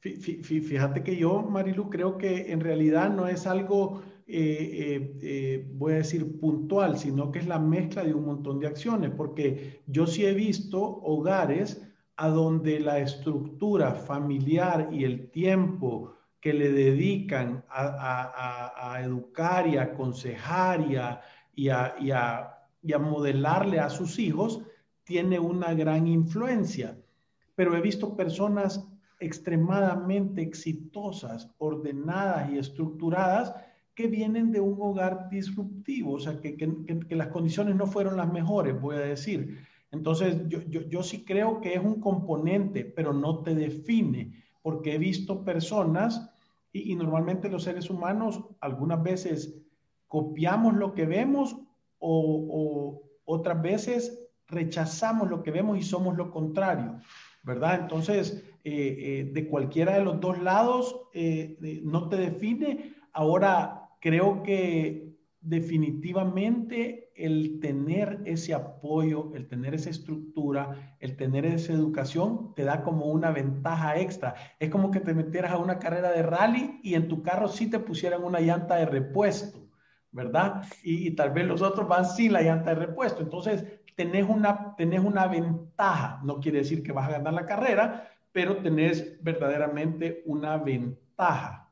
Fíjate 0.00 1.02
que 1.02 1.16
yo, 1.16 1.42
Marilu, 1.42 1.90
creo 1.90 2.16
que 2.16 2.50
en 2.50 2.61
realidad 2.61 3.11
no 3.11 3.26
es 3.26 3.47
algo, 3.47 4.00
eh, 4.26 4.71
eh, 4.73 5.19
eh, 5.21 5.71
voy 5.75 5.92
a 5.92 5.97
decir, 5.97 6.40
puntual, 6.40 6.99
sino 6.99 7.30
que 7.30 7.40
es 7.40 7.47
la 7.47 7.59
mezcla 7.59 8.02
de 8.02 8.14
un 8.14 8.25
montón 8.25 8.61
de 8.61 8.66
acciones, 8.66 9.11
porque 9.11 9.83
yo 9.87 10.07
sí 10.07 10.25
he 10.25 10.33
visto 10.33 10.80
hogares 10.80 11.87
a 12.16 12.28
donde 12.28 12.80
la 12.80 12.99
estructura 12.99 13.92
familiar 13.92 14.88
y 14.90 15.04
el 15.04 15.30
tiempo 15.30 16.14
que 16.40 16.54
le 16.54 16.73
dedican 16.73 17.62
a, 17.69 18.99
educar 19.04 19.66
y 19.66 19.76
a 19.76 19.83
aconsejar 19.83 20.80
y 20.90 20.97
a, 20.97 21.21
y 21.52 22.92
a 22.92 22.99
modelarle 22.99 23.80
a 23.80 23.90
sus 23.90 24.19
hijos 24.19 24.62
tiene 25.04 25.38
una 25.38 25.75
gran 25.75 26.07
influencia. 26.07 26.97
Pero 27.54 27.76
he 27.76 27.83
visto 27.83 28.16
personas 28.16 28.90
extremadamente 29.21 30.43
exitosas, 30.43 31.50
ordenadas 31.59 32.50
y 32.50 32.59
estructuradas 32.59 33.55
que 33.95 34.09
vienen 34.09 34.50
de 34.50 34.61
un 34.61 34.77
hogar 34.81 35.29
disruptivo, 35.29 36.15
o 36.15 36.19
sea, 36.19 36.41
que, 36.41 36.57
que, 36.57 37.17
las 37.17 37.29
condiciones 37.29 37.77
no 37.77 37.87
fueron 37.87 38.17
las 38.17 38.33
mejores, 38.33 38.81
voy 38.81 38.97
a 38.97 39.00
decir. 39.00 39.59
Entonces, 39.93 40.49
yo, 40.49 40.61
yo, 40.69 40.83
yo, 40.83 41.03
sí 41.03 41.25
creo 41.25 41.61
que 41.61 41.75
es 41.75 41.85
un 41.85 42.00
componente, 42.00 42.85
pero 42.85 43.12
no 43.12 43.43
te 43.43 43.55
define, 43.55 44.33
porque 44.62 44.95
he 44.95 44.99
visto 44.99 45.45
personas, 45.45 46.33
y, 46.73 46.93
y 46.93 46.95
normalmente 46.95 47.50
los 47.50 47.65
seres 47.65 47.91
humanos 47.91 48.43
algunas 48.61 49.03
veces 49.03 49.55
copiamos 50.07 50.75
lo 50.75 50.95
que 50.95 51.05
vemos 51.05 51.57
o, 51.99 52.47
o 52.50 53.03
otras 53.25 53.61
veces 53.61 54.29
rechazamos 54.47 55.29
lo 55.29 55.43
que 55.43 55.50
vemos 55.50 55.79
y 55.79 55.83
somos 55.83 56.17
lo 56.17 56.31
contrario. 56.31 57.00
¿verdad? 57.43 57.81
Entonces, 57.81 58.45
de 58.64 59.47
cualquiera 59.50 59.95
de 59.95 60.05
los 60.05 60.21
dos 60.21 60.40
lados 60.40 61.09
no 61.83 62.09
te 62.09 62.17
define. 62.17 62.95
Ahora, 63.12 63.88
creo 64.00 64.43
que 64.43 65.11
definitivamente 65.40 67.12
el 67.14 67.61
tener 67.61 68.21
ese 68.25 68.55
apoyo, 68.55 69.31
el 69.35 69.47
tener 69.47 69.75
esa 69.75 69.90
estructura, 69.90 70.97
el 71.00 71.17
tener 71.17 71.47
esa 71.47 71.73
educación, 71.73 72.55
te 72.55 72.64
da 72.64 72.83
como 72.83 73.07
una 73.07 73.31
ventaja 73.31 73.99
extra. 73.99 74.35
Es 74.59 74.71
como 74.71 74.90
que 74.90 75.00
te 75.00 75.14
metieras 75.14 75.52
a 75.52 75.59
una 75.59 75.79
carrera 75.79 76.12
de 76.12 76.23
rally 76.23 76.81
y 76.83 76.95
en 76.95 77.09
tu 77.09 77.23
carro 77.23 77.49
sí 77.49 77.69
te 77.69 77.79
pusieran 77.79 78.23
una 78.23 78.40
llanta 78.40 78.76
de 78.76 78.87
repuesto, 78.87 79.69
¿verdad? 80.12 80.62
Y, 80.83 81.11
tal 81.12 81.31
vez 81.31 81.47
los 81.47 81.62
otros 81.62 81.88
van 81.88 82.05
sin 82.05 82.33
la 82.33 82.43
llanta 82.43 82.71
de 82.71 82.87
repuesto. 82.87 83.23
Entonces, 83.23 83.64
tenés 83.97 84.26
una, 84.29 84.75
tenés 84.76 85.00
una 85.00 85.26
ventaja. 85.26 86.21
No 86.25 86.40
quiere 86.40 86.59
decir 86.59 86.83
que 86.83 86.93
vas 86.93 87.09
a 87.09 87.12
ganar 87.12 87.35
la 87.35 87.47
carrera, 87.47 88.09
pero 88.33 88.63
tenés 88.63 89.23
verdaderamente 89.23 90.23
una 90.27 90.57
ventaja. 90.57 91.71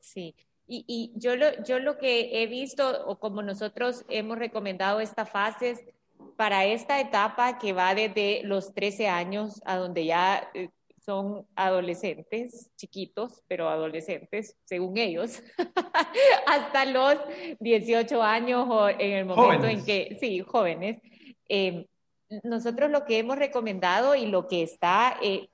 Sí. 0.00 0.34
Y, 0.72 1.12
yo, 1.16 1.34
lo, 1.34 1.64
yo 1.64 1.80
lo 1.80 1.98
que 1.98 2.42
he 2.42 2.46
visto, 2.46 3.04
o 3.06 3.18
como 3.18 3.42
nosotros 3.42 4.04
hemos 4.08 4.38
recomendado 4.38 5.00
esta 5.00 5.26
fase, 5.26 5.94
para 6.36 6.64
esta 6.64 7.00
etapa 7.00 7.58
que 7.58 7.72
va 7.72 7.94
desde 7.94 8.42
los 8.44 8.72
13 8.72 9.08
años 9.08 9.60
a 9.64 9.76
donde 9.76 10.04
ya 10.04 10.48
eh, 10.54 10.70
son 11.00 11.46
adolescentes, 11.56 12.70
chiquitos, 12.76 13.42
pero 13.48 13.68
adolescentes, 13.68 14.56
según 14.64 14.96
ellos, 14.96 15.42
hasta 16.46 16.84
los 16.84 17.16
18 17.58 18.22
años 18.22 18.66
o 18.68 18.88
en 18.88 19.12
el 19.12 19.24
momento 19.24 19.66
en 19.66 19.84
que, 19.84 20.16
sí, 20.20 20.40
jóvenes. 20.40 20.98
Em, 21.48 21.84
nosotros 22.44 22.90
lo 22.90 23.04
que 23.04 23.18
hemos 23.18 23.38
recomendado 23.38 24.14
y 24.14 24.26
lo 24.26 24.46
que 24.46 24.62
está 24.62 25.16
eh, 25.20 25.48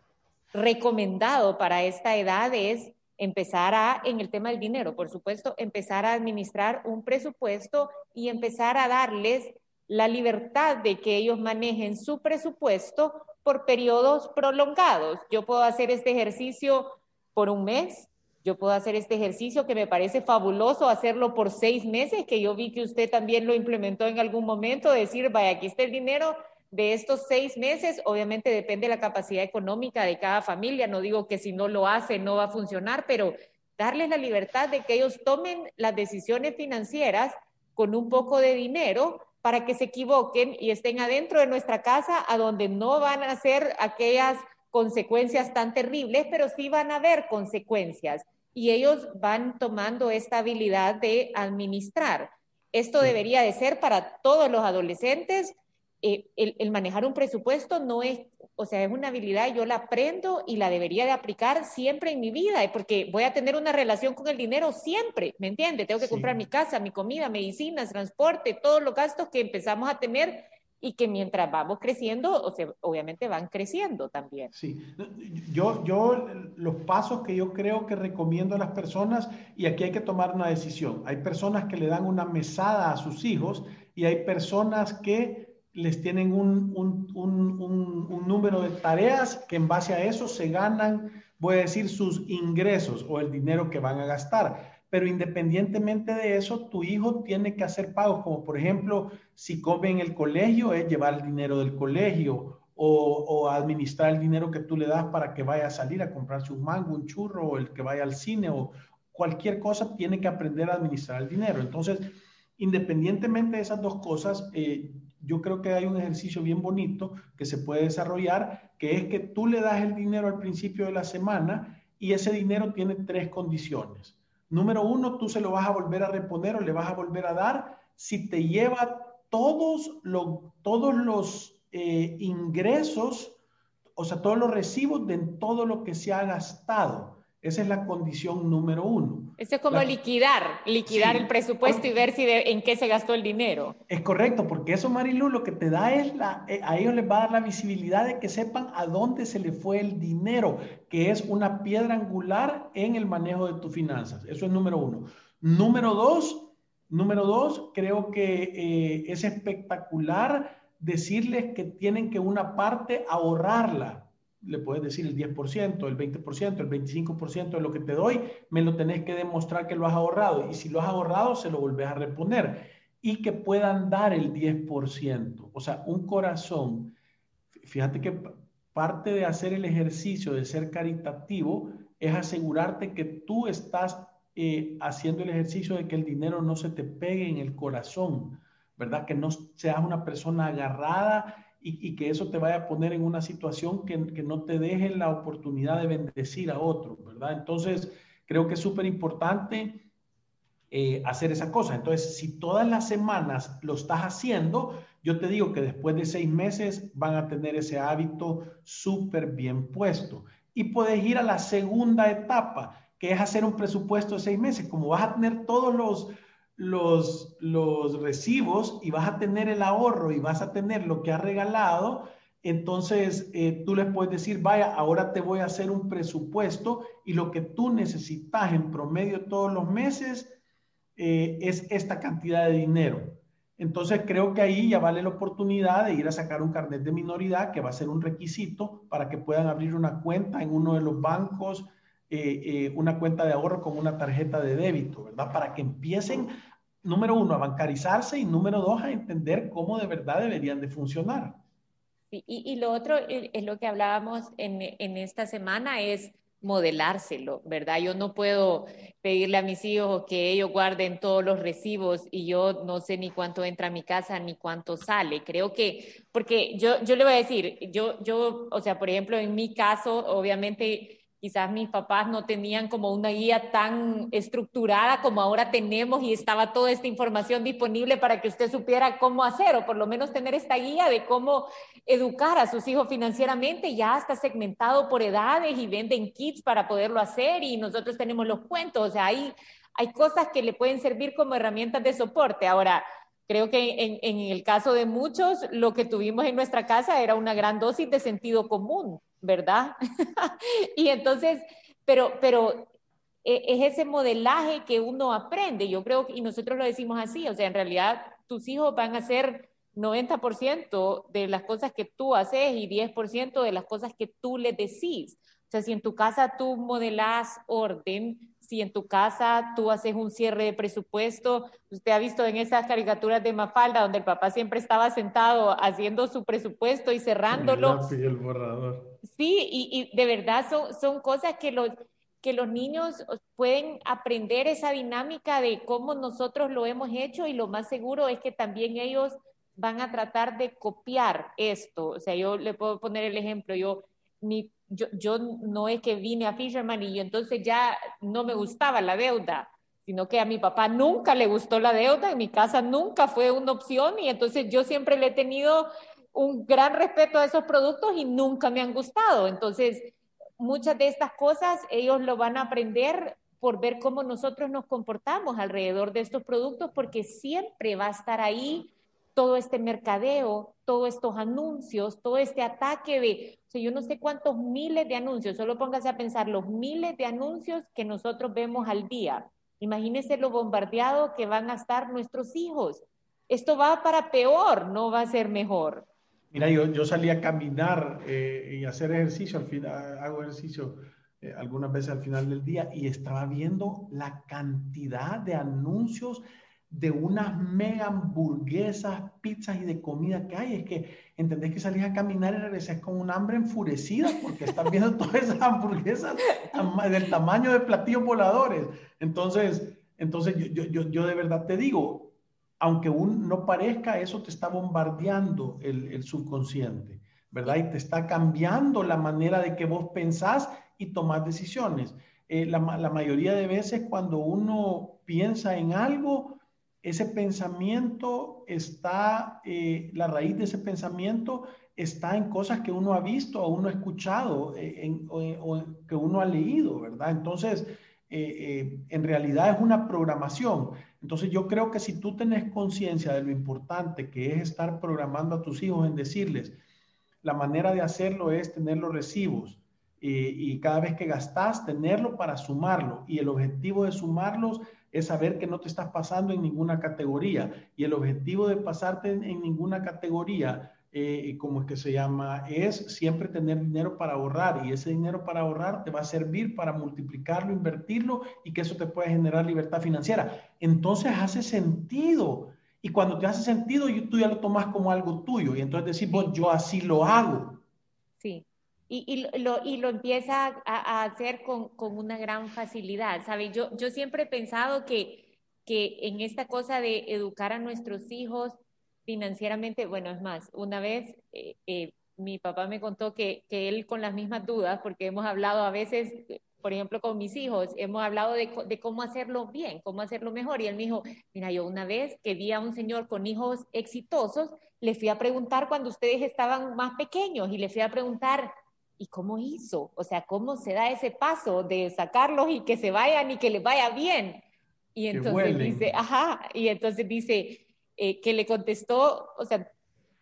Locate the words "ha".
136.12-136.25, 321.93-321.99, 432.94-433.01, 433.66-433.72, 436.20-436.25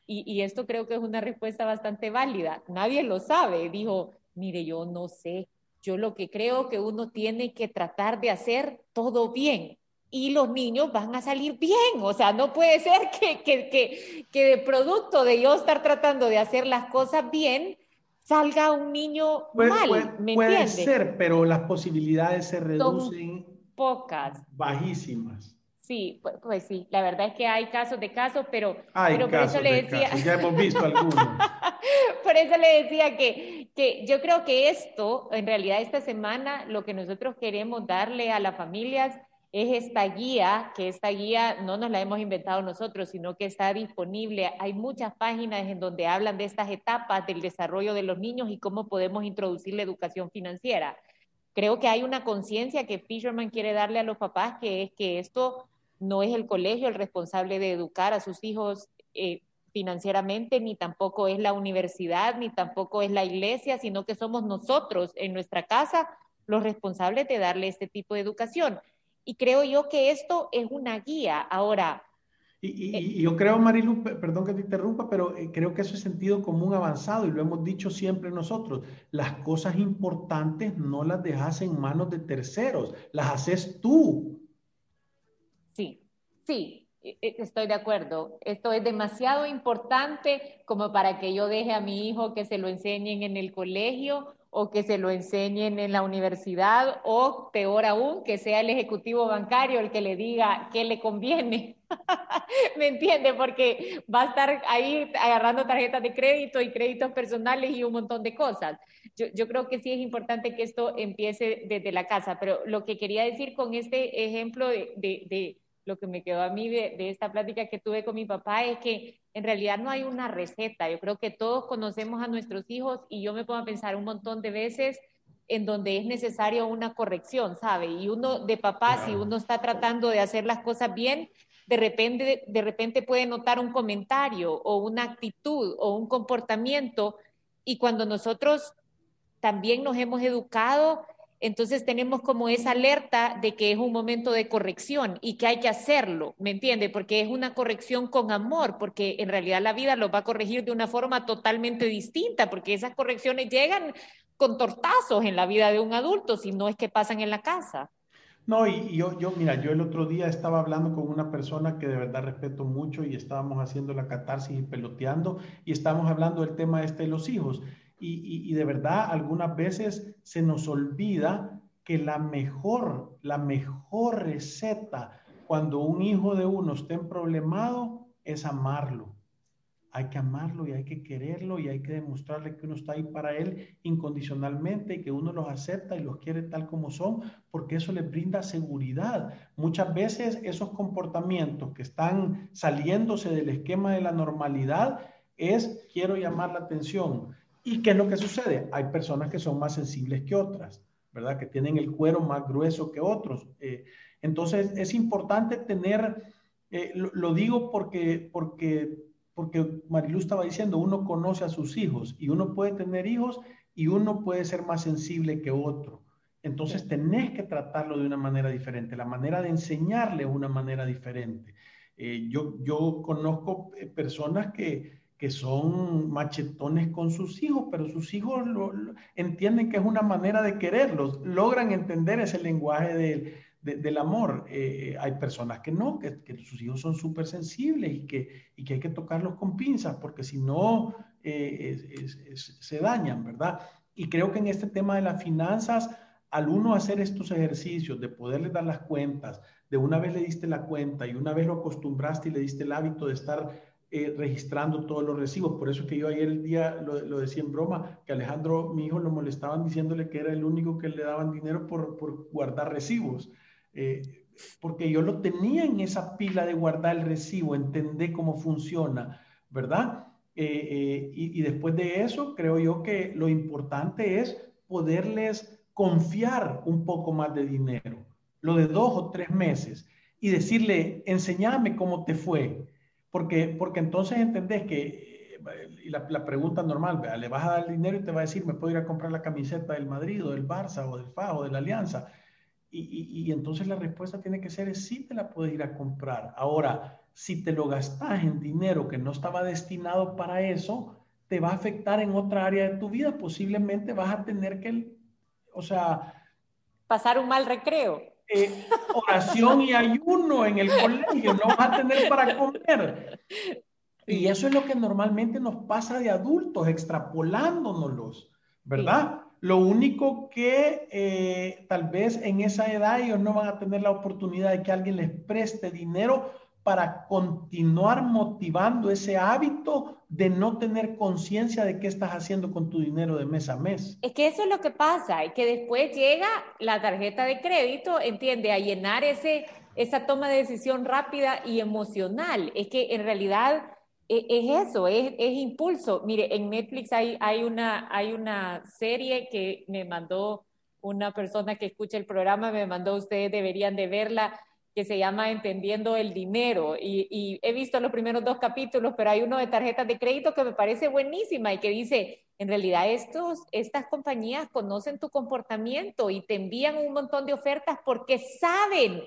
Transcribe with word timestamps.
y, 0.07 0.25
y, 0.31 0.43
esto 0.43 0.67
creo 0.67 0.87
que 0.87 0.95
es 0.95 1.01
una 1.01 1.21
respuesta 1.21 1.65
bastante 1.65 2.11
válida, 2.11 2.63
nadie 2.69 3.03
lo 3.05 3.21
sabe, 3.21 3.71
dijo, 3.71 4.13
mire, 4.35 4.65
yo 4.65 4.85
no 4.85 5.09
sé, 5.09 5.49
yo 5.81 5.97
lo 5.97 6.15
que 6.15 6.29
creo 6.29 6.69
que 6.69 6.81
uno 6.81 7.11
tiene 7.11 7.55
que 7.55 7.69
tratar 7.69 8.21
de 8.21 8.31
hacer 8.31 8.81
todo 8.93 9.31
bien 9.33 9.79
y 10.15 10.31
los 10.31 10.49
niños 10.49 10.93
van 10.93 11.13
a 11.17 11.21
salir 11.21 11.59
bien. 11.59 12.01
O 12.01 12.13
sea, 12.13 12.33
no 12.33 12.53
puede 12.53 12.79
ser 12.79 13.11
que, 13.19 13.43
que, 13.43 13.69
que, 13.69 14.27
que 14.31 14.45
de 14.45 14.59
producto 14.59 15.25
de 15.25 15.41
yo 15.41 15.55
estar 15.55 15.83
tratando 15.83 16.29
de 16.29 16.39
hacer 16.39 16.69
las 16.69 16.87
cosas 16.87 17.31
bien, 17.33 17.77
salga 18.25 18.73
un 18.73 18.93
niño 18.93 19.45
mal. 19.55 19.89
Puede, 19.89 20.35
puede 20.35 20.67
ser, 20.67 21.17
pero 21.17 21.45
las 21.45 21.61
posibilidades 21.61 22.49
se 22.49 22.59
reducen. 22.59 23.47
pocas. 23.75 24.43
Bajísimas. 24.53 25.55
Sí, 25.81 26.19
pues, 26.23 26.37
pues, 26.43 26.63
sí, 26.67 26.87
la 26.91 27.03
verdad 27.03 27.27
es 27.29 27.35
que 27.35 27.47
hay 27.47 27.67
casos 27.67 28.01
de 28.01 28.11
casos, 28.11 28.47
pero, 28.51 28.75
hay 28.95 29.17
pero 29.17 29.29
por 29.29 29.41
eso 29.41 29.61
le 29.61 29.83
decía. 29.83 30.15
Ya 30.17 30.35
hemos 30.41 30.57
visto 30.57 30.83
algunos. 30.83 31.15
por 32.25 32.37
eso 32.37 32.57
le 32.57 32.85
decía 32.85 33.19
que, 33.19 33.69
que 33.77 34.07
yo 34.07 34.23
creo 34.23 34.47
que 34.47 34.71
esto, 34.71 35.29
en 35.31 35.47
realidad, 35.47 35.83
esta 35.83 36.01
semana, 36.01 36.65
lo 36.65 36.85
que 36.85 36.95
nosotros 36.95 37.37
queremos 37.39 37.87
darle 37.87 38.33
a 38.33 38.41
las 38.41 38.57
familias 38.57 39.15
es 39.55 39.85
esta 39.85 40.05
guía, 40.09 40.73
que 40.75 40.89
esta 40.89 41.11
guía 41.11 41.63
no 41.63 41.77
nos 41.77 41.89
la 41.89 42.01
hemos 42.01 42.19
inventado 42.19 42.61
nosotros, 42.61 43.11
sino 43.11 43.37
que 43.37 43.45
está 43.45 43.73
disponible. 43.73 44.51
Hay 44.59 44.73
muchas 44.73 45.15
páginas 45.15 45.69
en 45.69 45.79
donde 45.79 46.09
hablan 46.09 46.37
de 46.39 46.45
estas 46.45 46.69
etapas 46.73 47.25
del 47.25 47.41
desarrollo 47.41 47.95
de 47.95 48.03
los 48.03 48.19
niños 48.19 48.51
y 48.51 48.59
cómo 48.59 48.89
podemos 48.89 49.23
introducir 49.23 49.75
la 49.75 49.83
educación 49.83 50.29
financiera. 50.29 50.97
Creo 51.53 51.79
que 51.79 51.87
hay 51.87 52.03
una 52.03 52.25
conciencia 52.25 52.85
que 52.85 52.99
Fisherman 52.99 53.49
quiere 53.49 53.73
darle 53.73 54.01
a 54.01 54.03
los 54.03 54.17
papás, 54.17 54.57
que 54.61 54.83
es 54.83 54.91
que 54.91 55.21
esto 55.21 55.69
no 56.01 56.25
es 56.25 56.35
el 56.35 56.47
colegio 56.47 56.89
el 56.89 56.95
responsable 56.95 57.61
de 57.61 57.71
educar 57.71 58.13
a 58.13 58.19
sus 58.19 58.43
hijos 58.43 58.89
eh, 59.15 59.41
financieramente, 59.73 60.59
ni 60.59 60.75
tampoco 60.75 61.29
es 61.29 61.39
la 61.39 61.53
universidad, 61.53 62.39
ni 62.39 62.51
tampoco 62.51 63.03
es 63.03 63.13
la 63.13 63.25
iglesia, 63.25 63.79
sino 63.79 64.05
que 64.05 64.17
somos 64.17 64.43
nosotros 64.43 65.13
en 65.15 65.33
nuestra 65.33 65.63
casa 65.63 66.09
los 66.47 66.65
responsables 66.65 67.29
de 67.29 67.39
darle 67.39 67.69
este 67.69 67.87
tipo 67.87 68.15
de 68.15 68.21
educación. 68.21 68.81
Y 69.25 69.37
creo 69.37 69.65
yo 69.65 69.89
que 69.89 70.11
esto 70.11 70.49
es 70.53 70.67
una 70.71 71.01
guía. 71.01 71.41
Ahora, 71.41 72.05
y, 72.67 72.97
eh, 72.97 73.23
yo 73.23 73.37
creo, 73.37 73.59
Marilu, 73.59 74.03
perdón 74.03 74.47
que 74.47 74.55
te 74.55 74.63
interrumpa, 74.63 75.09
pero 75.11 75.37
eh, 75.37 75.51
creo 75.53 75.75
que 75.75 75.83
eso 75.83 75.95
es 75.95 76.01
sentido 76.01 76.41
común 76.41 76.73
avanzado 76.73 77.27
y 77.27 77.31
lo 77.31 77.43
hemos 77.43 77.63
dicho 77.63 77.91
siempre 77.91 78.31
nosotros. 78.31 78.85
Las 79.11 79.33
cosas 79.43 79.77
importantes 79.77 80.77
no 80.79 81.05
las 81.05 81.23
dejas 81.23 81.61
en 81.61 81.79
manos 81.79 82.09
de 82.09 82.21
terceros, 82.21 82.95
las 83.13 83.35
haces 83.35 83.81
tú. 83.81 84.41
Sí, 86.47 86.89
e, 87.03 87.19
e, 87.21 87.37
estoy 87.39 87.67
de 87.67 87.75
acuerdo. 87.75 88.39
Esto 88.41 88.73
es 88.73 88.83
demasiado 88.83 89.47
importante 89.47 90.63
como 90.65 90.93
para 90.93 91.19
que 91.19 91.35
yo 91.35 91.49
deje 91.49 91.73
a 91.73 91.81
mi 91.81 92.09
hijo 92.09 92.33
que 92.33 92.45
se 92.45 92.59
lo 92.59 92.69
enseñen 92.69 93.23
en 93.23 93.37
el 93.37 93.53
colegio 93.53 94.35
o 94.57 94.71
que 94.71 94.85
se 94.85 94.99
lo 94.99 95.11
enseñen 95.11 95.81
en 95.81 95.91
la 95.91 96.03
universidad 96.03 97.01
o 97.03 97.51
peor 97.53 97.85
aún, 97.85 98.23
que 98.23 98.39
sea 98.39 98.61
el 98.61 98.71
ejecutivo 98.71 99.27
bancario 99.27 99.81
el 99.81 99.91
que 99.91 100.01
le 100.01 100.15
diga 100.15 100.71
qué 100.73 100.85
le 100.85 101.01
conviene. 101.01 101.77
¿Me 102.77 102.87
entiende? 102.87 103.35
Porque 103.35 104.05
va 104.13 104.23
a 104.23 104.27
estar 104.27 104.63
ahí 104.69 105.11
agarrando 105.21 105.67
tarjetas 105.67 106.03
de 106.05 106.15
crédito 106.15 106.61
y 106.61 106.71
créditos 106.71 107.11
personales 107.11 107.77
y 107.77 107.83
un 107.83 107.93
montón 107.93 108.23
de 108.23 108.37
cosas. 108.37 108.79
Yo, 109.17 109.27
yo, 109.35 109.49
creo 109.49 109.69
que 109.69 109.81
sí 109.81 109.93
es 109.93 109.99
importante 109.99 110.55
que 110.55 110.63
esto 110.63 110.97
empiece 110.97 111.65
desde 111.67 111.91
la 111.91 112.07
casa, 112.07 112.39
pero 112.39 112.61
lo 112.65 112.85
que 112.85 112.97
quería 112.97 113.25
decir 113.25 113.55
con 113.55 113.75
este 113.75 114.25
ejemplo 114.25 114.69
de, 114.69 114.93
de 114.97 115.59
lo 115.85 115.99
que 115.99 116.07
me 116.07 116.23
quedó 116.23 116.43
a 116.43 116.51
mí 116.51 116.69
de, 116.69 117.11
esta 117.11 117.31
plática 117.31 117.67
que 117.67 117.79
tuve 117.79 118.05
con 118.05 118.15
mi 118.15 118.25
papá 118.25 118.65
es 118.65 118.79
que 118.79 119.21
en 119.35 119.45
realidad 119.45 119.79
no 119.79 119.91
hay 119.91 120.03
una 120.03 120.29
receta. 120.29 120.91
Yo 120.91 120.99
creo 120.99 121.19
que 121.19 121.31
todos 121.31 121.67
conocemos 121.67 122.23
a 122.23 122.27
nuestros 122.27 122.65
hijos 122.69 123.01
y 123.09 123.23
yo 123.23 123.33
me 123.33 123.45
pongo 123.45 123.61
a 123.61 123.65
pensar 123.65 123.97
un 123.97 124.05
montón 124.05 124.41
de 124.41 124.51
veces 124.51 124.99
en 125.47 125.67
donde 125.67 125.99
es 125.99 126.07
necesario 126.07 126.67
una 126.67 126.95
corrección, 126.95 127.57
¿sabe? 127.57 127.87
Y 127.87 128.09
uno 128.09 128.39
de 128.39 128.57
papá, 128.57 129.05
si 129.05 129.13
uno 129.13 129.37
está 129.37 129.61
tratando 129.61 130.09
de 130.09 130.21
hacer 130.21 130.47
las 130.47 130.61
cosas 130.61 130.95
bien, 130.95 131.31
de 131.67 131.77
repente, 131.77 132.45
de 132.47 132.63
repente 132.63 133.03
puede 133.03 133.27
notar 133.27 133.59
un 133.59 133.73
comentario 133.73 134.55
o 134.55 134.77
una 134.77 135.03
actitud 135.03 135.77
o 135.79 135.97
un 135.97 136.07
comportamiento 136.07 137.19
y 137.65 137.79
cuando 137.79 138.07
nosotros 138.07 138.73
también 139.41 139.83
nos 139.83 139.97
hemos 139.97 140.23
educado 140.23 141.07
entonces 141.47 141.85
tenemos 141.85 142.23
como 142.23 142.49
esa 142.49 142.71
alerta 142.71 143.39
de 143.43 143.55
que 143.55 143.71
es 143.71 143.77
un 143.77 143.93
momento 143.93 144.33
de 144.33 144.49
corrección 144.49 145.19
y 145.21 145.37
que 145.37 145.47
hay 145.47 145.61
que 145.61 145.69
hacerlo, 145.69 146.35
¿me 146.39 146.51
entiende? 146.51 146.89
Porque 146.89 147.21
es 147.21 147.29
una 147.29 147.53
corrección 147.53 148.07
con 148.07 148.33
amor, 148.33 148.77
porque 148.79 149.17
en 149.19 149.29
realidad 149.29 149.61
la 149.61 149.75
vida 149.75 149.95
lo 149.95 150.11
va 150.11 150.21
a 150.21 150.25
corregir 150.25 150.65
de 150.65 150.73
una 150.73 150.87
forma 150.87 151.27
totalmente 151.27 151.85
distinta, 151.85 152.49
porque 152.49 152.73
esas 152.73 152.95
correcciones 152.95 153.51
llegan 153.51 153.93
con 154.39 154.57
tortazos 154.57 155.23
en 155.27 155.37
la 155.37 155.45
vida 155.45 155.71
de 155.71 155.81
un 155.81 155.93
adulto, 155.93 156.39
si 156.39 156.51
no 156.51 156.67
es 156.67 156.77
que 156.77 156.89
pasan 156.89 157.21
en 157.21 157.29
la 157.29 157.43
casa. 157.43 157.91
No, 158.47 158.67
y 158.67 158.97
yo, 158.97 159.19
yo, 159.19 159.33
mira, 159.37 159.61
yo 159.61 159.71
el 159.71 159.83
otro 159.83 160.07
día 160.07 160.29
estaba 160.29 160.61
hablando 160.61 160.95
con 160.95 161.09
una 161.09 161.31
persona 161.31 161.79
que 161.79 161.89
de 161.89 161.97
verdad 161.97 162.25
respeto 162.25 162.65
mucho 162.65 163.05
y 163.05 163.15
estábamos 163.15 163.59
haciendo 163.59 163.93
la 163.93 164.09
catarsis 164.09 164.59
y 164.59 164.63
peloteando 164.63 165.39
y 165.67 165.73
estábamos 165.73 166.11
hablando 166.11 166.41
del 166.41 166.57
tema 166.57 166.83
este 166.83 167.03
de 167.03 167.09
los 167.11 167.29
hijos 167.29 167.63
y, 168.05 168.53
de 168.53 168.65
verdad 168.65 169.07
algunas 169.11 169.57
veces 169.57 170.15
se 170.23 170.43
nos 170.43 170.69
olvida 170.69 171.61
que 171.85 171.99
la 171.99 172.19
mejor, 172.19 173.19
la 173.23 173.39
mejor 173.39 174.25
receta 174.25 175.21
cuando 175.47 175.81
un 175.81 176.03
hijo 176.03 176.35
de 176.35 176.47
uno 176.47 176.73
esté 176.73 176.99
problemado 176.99 178.09
es 178.25 178.45
amarlo. 178.47 179.15
Hay 179.93 180.09
que 180.09 180.19
amarlo 180.19 180.67
y 180.67 180.73
hay 180.73 180.85
que 180.85 181.05
quererlo 181.05 181.61
y 181.61 181.69
hay 181.69 181.81
que 181.81 181.93
demostrarle 181.93 182.57
que 182.57 182.67
uno 182.67 182.75
está 182.75 182.95
ahí 182.95 183.05
para 183.05 183.37
él 183.37 183.77
incondicionalmente 183.85 184.95
y 184.95 185.03
que 185.03 185.13
uno 185.13 185.33
los 185.33 185.49
acepta 185.49 185.95
y 185.95 186.03
los 186.03 186.17
quiere 186.17 186.43
tal 186.43 186.67
como 186.67 186.91
son, 186.91 187.23
porque 187.53 187.77
eso 187.77 187.93
les 187.93 188.11
brinda 188.11 188.43
seguridad. 188.43 189.35
Muchas 189.57 189.95
veces 189.95 190.41
esos 190.43 190.71
comportamientos 190.71 191.73
que 191.75 191.83
están 191.83 192.49
saliéndose 192.53 193.31
del 193.31 193.51
esquema 193.51 193.93
de 193.93 194.01
la 194.01 194.11
normalidad 194.11 194.99
es 195.37 195.87
quiero 195.93 196.17
llamar 196.17 196.53
la 196.53 196.61
atención, 196.61 197.37
¿Y 197.67 197.81
qué 197.81 197.91
es 197.91 197.97
lo 197.97 198.09
que 198.09 198.19
sucede? 198.19 198.69
Hay 198.73 198.85
personas 198.85 199.31
que 199.31 199.39
son 199.39 199.59
más 199.59 199.75
sensibles 199.75 200.23
que 200.25 200.35
otras, 200.35 200.85
¿verdad? 201.13 201.39
Que 201.39 201.47
tienen 201.47 201.79
el 201.79 201.91
cuero 201.91 202.21
más 202.21 202.47
grueso 202.47 202.93
que 202.93 203.01
otros. 203.01 203.49
Eh, 203.59 203.87
entonces, 204.21 204.77
es 204.77 204.93
importante 204.93 205.57
tener, 205.57 206.25
eh, 206.71 206.93
lo, 206.95 207.33
digo 207.33 207.71
porque, 207.71 208.29
porque, 208.31 208.99
porque 209.33 209.81
Marilu 209.89 210.19
estaba 210.19 210.45
diciendo, 210.45 210.77
uno 210.77 211.05
conoce 211.05 211.45
a 211.45 211.49
sus 211.49 211.79
hijos 211.79 212.15
y 212.19 212.29
uno 212.29 212.55
puede 212.55 212.73
tener 212.73 213.07
hijos 213.07 213.41
y 213.75 213.87
uno 213.87 214.21
puede 214.23 214.45
ser 214.45 214.63
más 214.63 214.83
sensible 214.83 215.41
que 215.41 215.51
otro. 215.51 216.03
Entonces, 216.43 216.87
tenés 216.87 217.31
que 217.31 217.45
tratarlo 217.45 217.99
de 217.99 218.05
una 218.05 218.19
manera 218.19 218.51
diferente. 218.51 218.95
La 218.95 219.07
manera 219.07 219.41
de 219.41 219.49
enseñarle 219.49 220.27
una 220.27 220.49
manera 220.49 220.85
diferente. 220.85 221.55
Eh, 221.97 222.29
yo, 222.29 222.59
yo 222.63 223.01
conozco 223.03 223.71
personas 223.95 224.53
que 224.53 225.04
que 225.17 225.31
son 225.31 226.11
machetones 226.11 226.89
con 226.89 227.11
sus 227.11 227.43
hijos, 227.43 227.67
pero 227.71 227.89
sus 227.89 228.13
hijos 228.15 228.47
lo, 228.47 228.73
entienden 229.15 229.71
que 229.71 229.77
es 229.77 229.85
una 229.85 230.03
manera 230.03 230.43
de 230.43 230.59
quererlos, 230.59 231.21
logran 231.25 231.73
entender 231.73 232.21
ese 232.21 232.41
lenguaje 232.41 233.43
del 233.63 233.99
amor. 233.99 234.45
Eh, 234.49 234.97
hay 235.01 235.13
personas 235.13 235.61
que 235.61 235.71
no, 235.71 235.99
que, 235.99 236.37
sus 236.37 236.61
hijos 236.61 236.81
son 236.81 236.95
súper 236.95 237.27
sensibles 237.27 237.93
y 237.93 238.07
que, 238.07 238.51
y 238.57 238.65
que 238.65 238.75
hay 238.75 238.81
que 238.81 238.89
tocarlos 238.89 239.37
con 239.37 239.57
pinzas, 239.57 239.97
porque 239.97 240.25
si 240.25 240.39
no, 240.39 240.95
eh, 241.23 242.07
se 242.35 242.79
dañan, 242.81 243.25
¿verdad? 243.25 243.61
Y 243.95 244.09
creo 244.09 244.33
que 244.33 244.41
en 244.41 244.49
este 244.49 244.67
tema 244.67 244.97
de 244.97 245.03
las 245.03 245.23
finanzas, 245.23 245.91
al 246.31 246.49
uno 246.49 246.75
hacer 246.75 247.01
estos 247.01 247.31
ejercicios 247.31 248.01
de 248.01 248.09
poderle 248.09 248.51
dar 248.51 248.65
las 248.65 248.81
cuentas, 248.81 249.41
de 249.71 249.77
una 249.77 249.99
vez 249.99 250.13
le 250.13 250.21
diste 250.21 250.49
la 250.49 250.63
cuenta 250.63 251.07
y 251.07 251.15
una 251.15 251.33
vez 251.33 251.47
lo 251.47 251.55
acostumbraste 251.55 252.29
y 252.29 252.33
le 252.33 252.41
diste 252.41 252.65
el 252.65 252.73
hábito 252.73 253.07
de 253.07 253.15
estar 253.15 253.74
eh, 253.91 254.15
registrando 254.17 254.87
todos 254.87 255.05
los 255.05 255.19
recibos. 255.19 255.59
Por 255.59 255.69
eso 255.69 255.87
que 255.87 255.97
yo 255.97 256.09
ayer 256.09 256.29
el 256.29 256.43
día 256.43 256.83
lo, 256.85 257.19
decía 257.21 257.43
en 257.43 257.53
broma, 257.53 258.01
que 258.05 258.13
Alejandro, 258.13 258.73
mi 258.75 258.87
hijo, 258.87 258.99
lo 258.99 259.11
molestaban 259.11 259.65
diciéndole 259.65 260.09
que 260.09 260.19
era 260.21 260.33
el 260.33 260.45
único 260.45 260.79
que 260.79 260.89
le 260.89 261.05
daban 261.05 261.33
dinero 261.33 261.67
por, 261.67 261.97
por 261.97 262.29
guardar 262.31 262.73
recibos. 262.73 263.31
Eh, 263.73 264.03
porque 264.61 264.91
yo 264.91 265.01
lo 265.03 265.21
tenía 265.21 265.65
en 265.65 265.81
esa 265.81 266.17
pila 266.17 266.45
de 266.45 266.55
guardar 266.55 266.97
el 266.97 267.05
recibo, 267.05 267.55
entender 267.55 268.13
cómo 268.13 268.37
funciona, 268.37 269.21
¿verdad? 269.51 270.09
Eh, 270.35 271.13
y, 271.15 271.39
y 271.39 271.43
después 271.43 271.77
de 271.77 272.03
eso, 272.03 272.35
creo 272.35 272.59
yo 272.59 272.83
que 272.83 273.13
lo 273.15 273.29
importante 273.29 274.19
es 274.19 274.37
poderles 274.67 275.63
confiar 275.73 276.63
un 276.67 276.85
poco 276.85 277.13
más 277.13 277.35
de 277.35 277.47
dinero, 277.47 278.05
lo 278.41 278.57
de 278.57 278.67
dos 278.67 278.93
o 278.97 279.11
tres 279.11 279.31
meses, 279.31 279.87
y 280.21 280.31
decirle, 280.31 281.03
enséñame 281.07 281.77
cómo 281.77 282.05
te 282.05 282.15
fue, 282.15 282.67
porque, 283.15 283.55
porque 283.57 283.79
entonces 283.79 284.19
entendés 284.19 284.65
que, 284.65 285.39
y 285.85 285.89
la, 285.89 286.25
pregunta 286.25 286.65
normal, 286.65 287.01
le 287.17 287.29
vas 287.29 287.45
a 287.45 287.51
dar 287.53 287.67
el 287.69 287.77
dinero 287.77 287.97
y 287.97 288.03
te 288.03 288.11
va 288.11 288.23
a 288.23 288.27
decir, 288.27 288.45
me 288.45 288.55
puedo 288.55 288.73
ir 288.73 288.77
a 288.77 288.85
comprar 288.85 289.13
la 289.13 289.23
camiseta 289.23 289.75
del 289.75 289.87
Madrid 289.87 290.25
o 290.27 290.33
del 290.33 290.49
Barça 290.49 290.85
o 290.85 290.97
del 290.97 291.07
FA 291.07 291.33
o 291.33 291.45
de 291.45 291.51
la 291.51 291.59
Alianza. 291.59 292.09
Y, 292.73 292.81
y, 292.81 293.21
y, 293.21 293.31
entonces 293.31 293.69
la 293.69 293.77
respuesta 293.77 294.21
tiene 294.21 294.41
que 294.41 294.51
ser, 294.51 294.75
sí 294.75 295.07
te 295.07 295.15
la 295.15 295.31
puedes 295.31 295.55
ir 295.55 295.63
a 295.63 295.77
comprar. 295.77 296.35
Ahora, 296.37 297.03
si 297.13 297.45
te 297.45 297.53
lo 297.53 297.69
gastas 297.69 298.25
en 298.25 298.41
dinero 298.41 298.89
que 298.89 298.99
no 298.99 299.13
estaba 299.13 299.45
destinado 299.45 300.17
para 300.17 300.41
eso, 300.41 300.97
te 301.29 301.39
va 301.39 301.51
a 301.51 301.55
afectar 301.55 302.01
en 302.01 302.17
otra 302.17 302.47
área 302.47 302.69
de 302.69 302.79
tu 302.79 302.91
vida. 302.91 303.17
Posiblemente 303.17 303.93
vas 303.93 304.13
a 304.13 304.25
tener 304.25 304.59
que, 304.59 304.93
o 305.53 305.63
sea... 305.63 306.21
Pasar 306.89 307.21
un 307.21 307.29
mal 307.29 307.47
recreo 307.47 308.14
eh, 308.29 308.67
oración 308.95 309.63
y 309.63 309.73
ayuno 309.75 310.47
en 310.47 310.59
el 310.59 310.71
colegio, 310.71 311.35
no 311.35 311.57
vas 311.57 311.61
a 311.61 311.77
tener 311.77 312.09
para 312.09 312.37
comer. 312.37 313.21
Y 314.07 314.27
eso 314.27 314.49
es 314.49 314.55
lo 314.55 314.65
que 314.65 314.75
normalmente 314.75 315.41
nos 315.41 315.57
pasa 315.67 315.99
de 315.99 316.11
adultos, 316.11 316.69
extrapolándonos, 316.69 318.31
¿verdad? 318.65 319.23
Lo 319.41 319.59
único 319.59 320.31
que 320.31 320.89
eh, 320.91 321.67
tal 321.69 321.89
vez 321.89 322.19
en 322.23 322.41
esa 322.41 322.73
edad 322.73 323.01
ellos 323.01 323.21
no 323.21 323.35
van 323.35 323.49
a 323.49 323.59
tener 323.59 323.83
la 323.83 323.91
oportunidad 323.91 324.53
de 324.53 324.63
que 324.63 324.73
alguien 324.73 324.97
les 324.97 325.11
preste 325.11 325.71
dinero 325.71 326.33
para 326.65 327.07
continuar 327.07 328.03
motivando 328.03 328.91
ese 328.91 329.19
hábito 329.19 329.99
de 330.09 330.31
no 330.31 330.59
tener 330.59 330.97
conciencia 330.97 331.65
de 331.65 331.79
qué 331.79 331.87
estás 331.87 332.13
haciendo 332.13 332.51
con 332.51 332.71
tu 332.71 332.81
dinero 332.81 333.17
de 333.17 333.27
mes 333.27 333.51
a 333.51 333.57
mes. 333.57 333.99
Es 334.01 334.13
que 334.13 334.27
eso 334.27 334.43
es 334.45 334.49
lo 334.49 334.61
que 334.61 334.71
pasa, 334.71 335.25
es 335.25 335.35
que 335.35 335.45
después 335.45 335.95
llega 335.95 336.27
la 336.59 336.81
tarjeta 336.81 337.27
de 337.27 337.43
crédito, 337.43 338.01
entiende, 338.01 338.51
a 338.51 338.59
llenar 338.59 339.05
ese, 339.05 339.45
esa 339.77 340.07
toma 340.07 340.29
de 340.29 340.39
decisión 340.39 340.87
rápida 340.87 341.43
y 341.45 341.61
emocional. 341.61 342.51
Es 342.55 342.69
que 342.69 342.95
en 342.95 343.05
realidad 343.05 343.65
e, 344.09 344.25
es, 344.29 344.69
eso, 344.69 344.89
es, 344.89 345.13
es, 345.19 345.33
impulso. 345.33 346.03
Mire, 346.07 346.35
en 346.35 346.49
Netflix 346.49 346.93
hay, 346.93 347.19
hay, 347.21 347.45
una, 347.45 347.89
hay 347.95 348.15
una 348.15 348.65
serie 348.65 349.29
que 349.31 349.67
me 349.69 349.85
mandó 349.85 350.47
una 350.81 351.13
persona 351.13 351.57
que 351.57 351.67
escucha 351.67 351.99
el 351.99 352.07
programa, 352.07 352.51
me 352.53 352.67
mandó, 352.67 352.97
ustedes 352.97 353.31
deberían 353.31 353.77
de 353.77 353.87
verla 353.87 354.41
que 354.75 354.85
se 354.85 354.99
llama 354.99 355.31
Entendiendo 355.31 355.97
el 355.97 356.13
Dinero. 356.13 356.77
Y, 356.81 357.39
he 357.43 357.53
visto 357.53 357.79
los 357.81 357.93
primeros 357.93 358.25
dos 358.25 358.39
capítulos, 358.39 358.95
pero 358.97 359.11
hay 359.11 359.23
uno 359.23 359.39
de 359.39 359.47
tarjetas 359.47 359.87
de 359.87 359.99
crédito 359.99 360.35
que 360.35 360.45
me 360.45 360.53
parece 360.53 360.89
buenísima 360.89 361.53
y 361.53 361.59
que 361.59 361.71
dice, 361.71 362.25
en 362.39 362.49
realidad 362.49 362.91
estos, 362.91 363.39
estas 363.53 363.87
compañías 363.87 364.49
conocen 364.51 364.99
tu 364.99 365.11
comportamiento 365.11 366.11
y 366.11 366.23
te 366.23 366.35
envían 366.35 366.77
un 366.77 366.93
montón 366.93 367.25
de 367.27 367.33
ofertas 367.33 367.79
porque 367.85 368.19
saben 368.19 369.03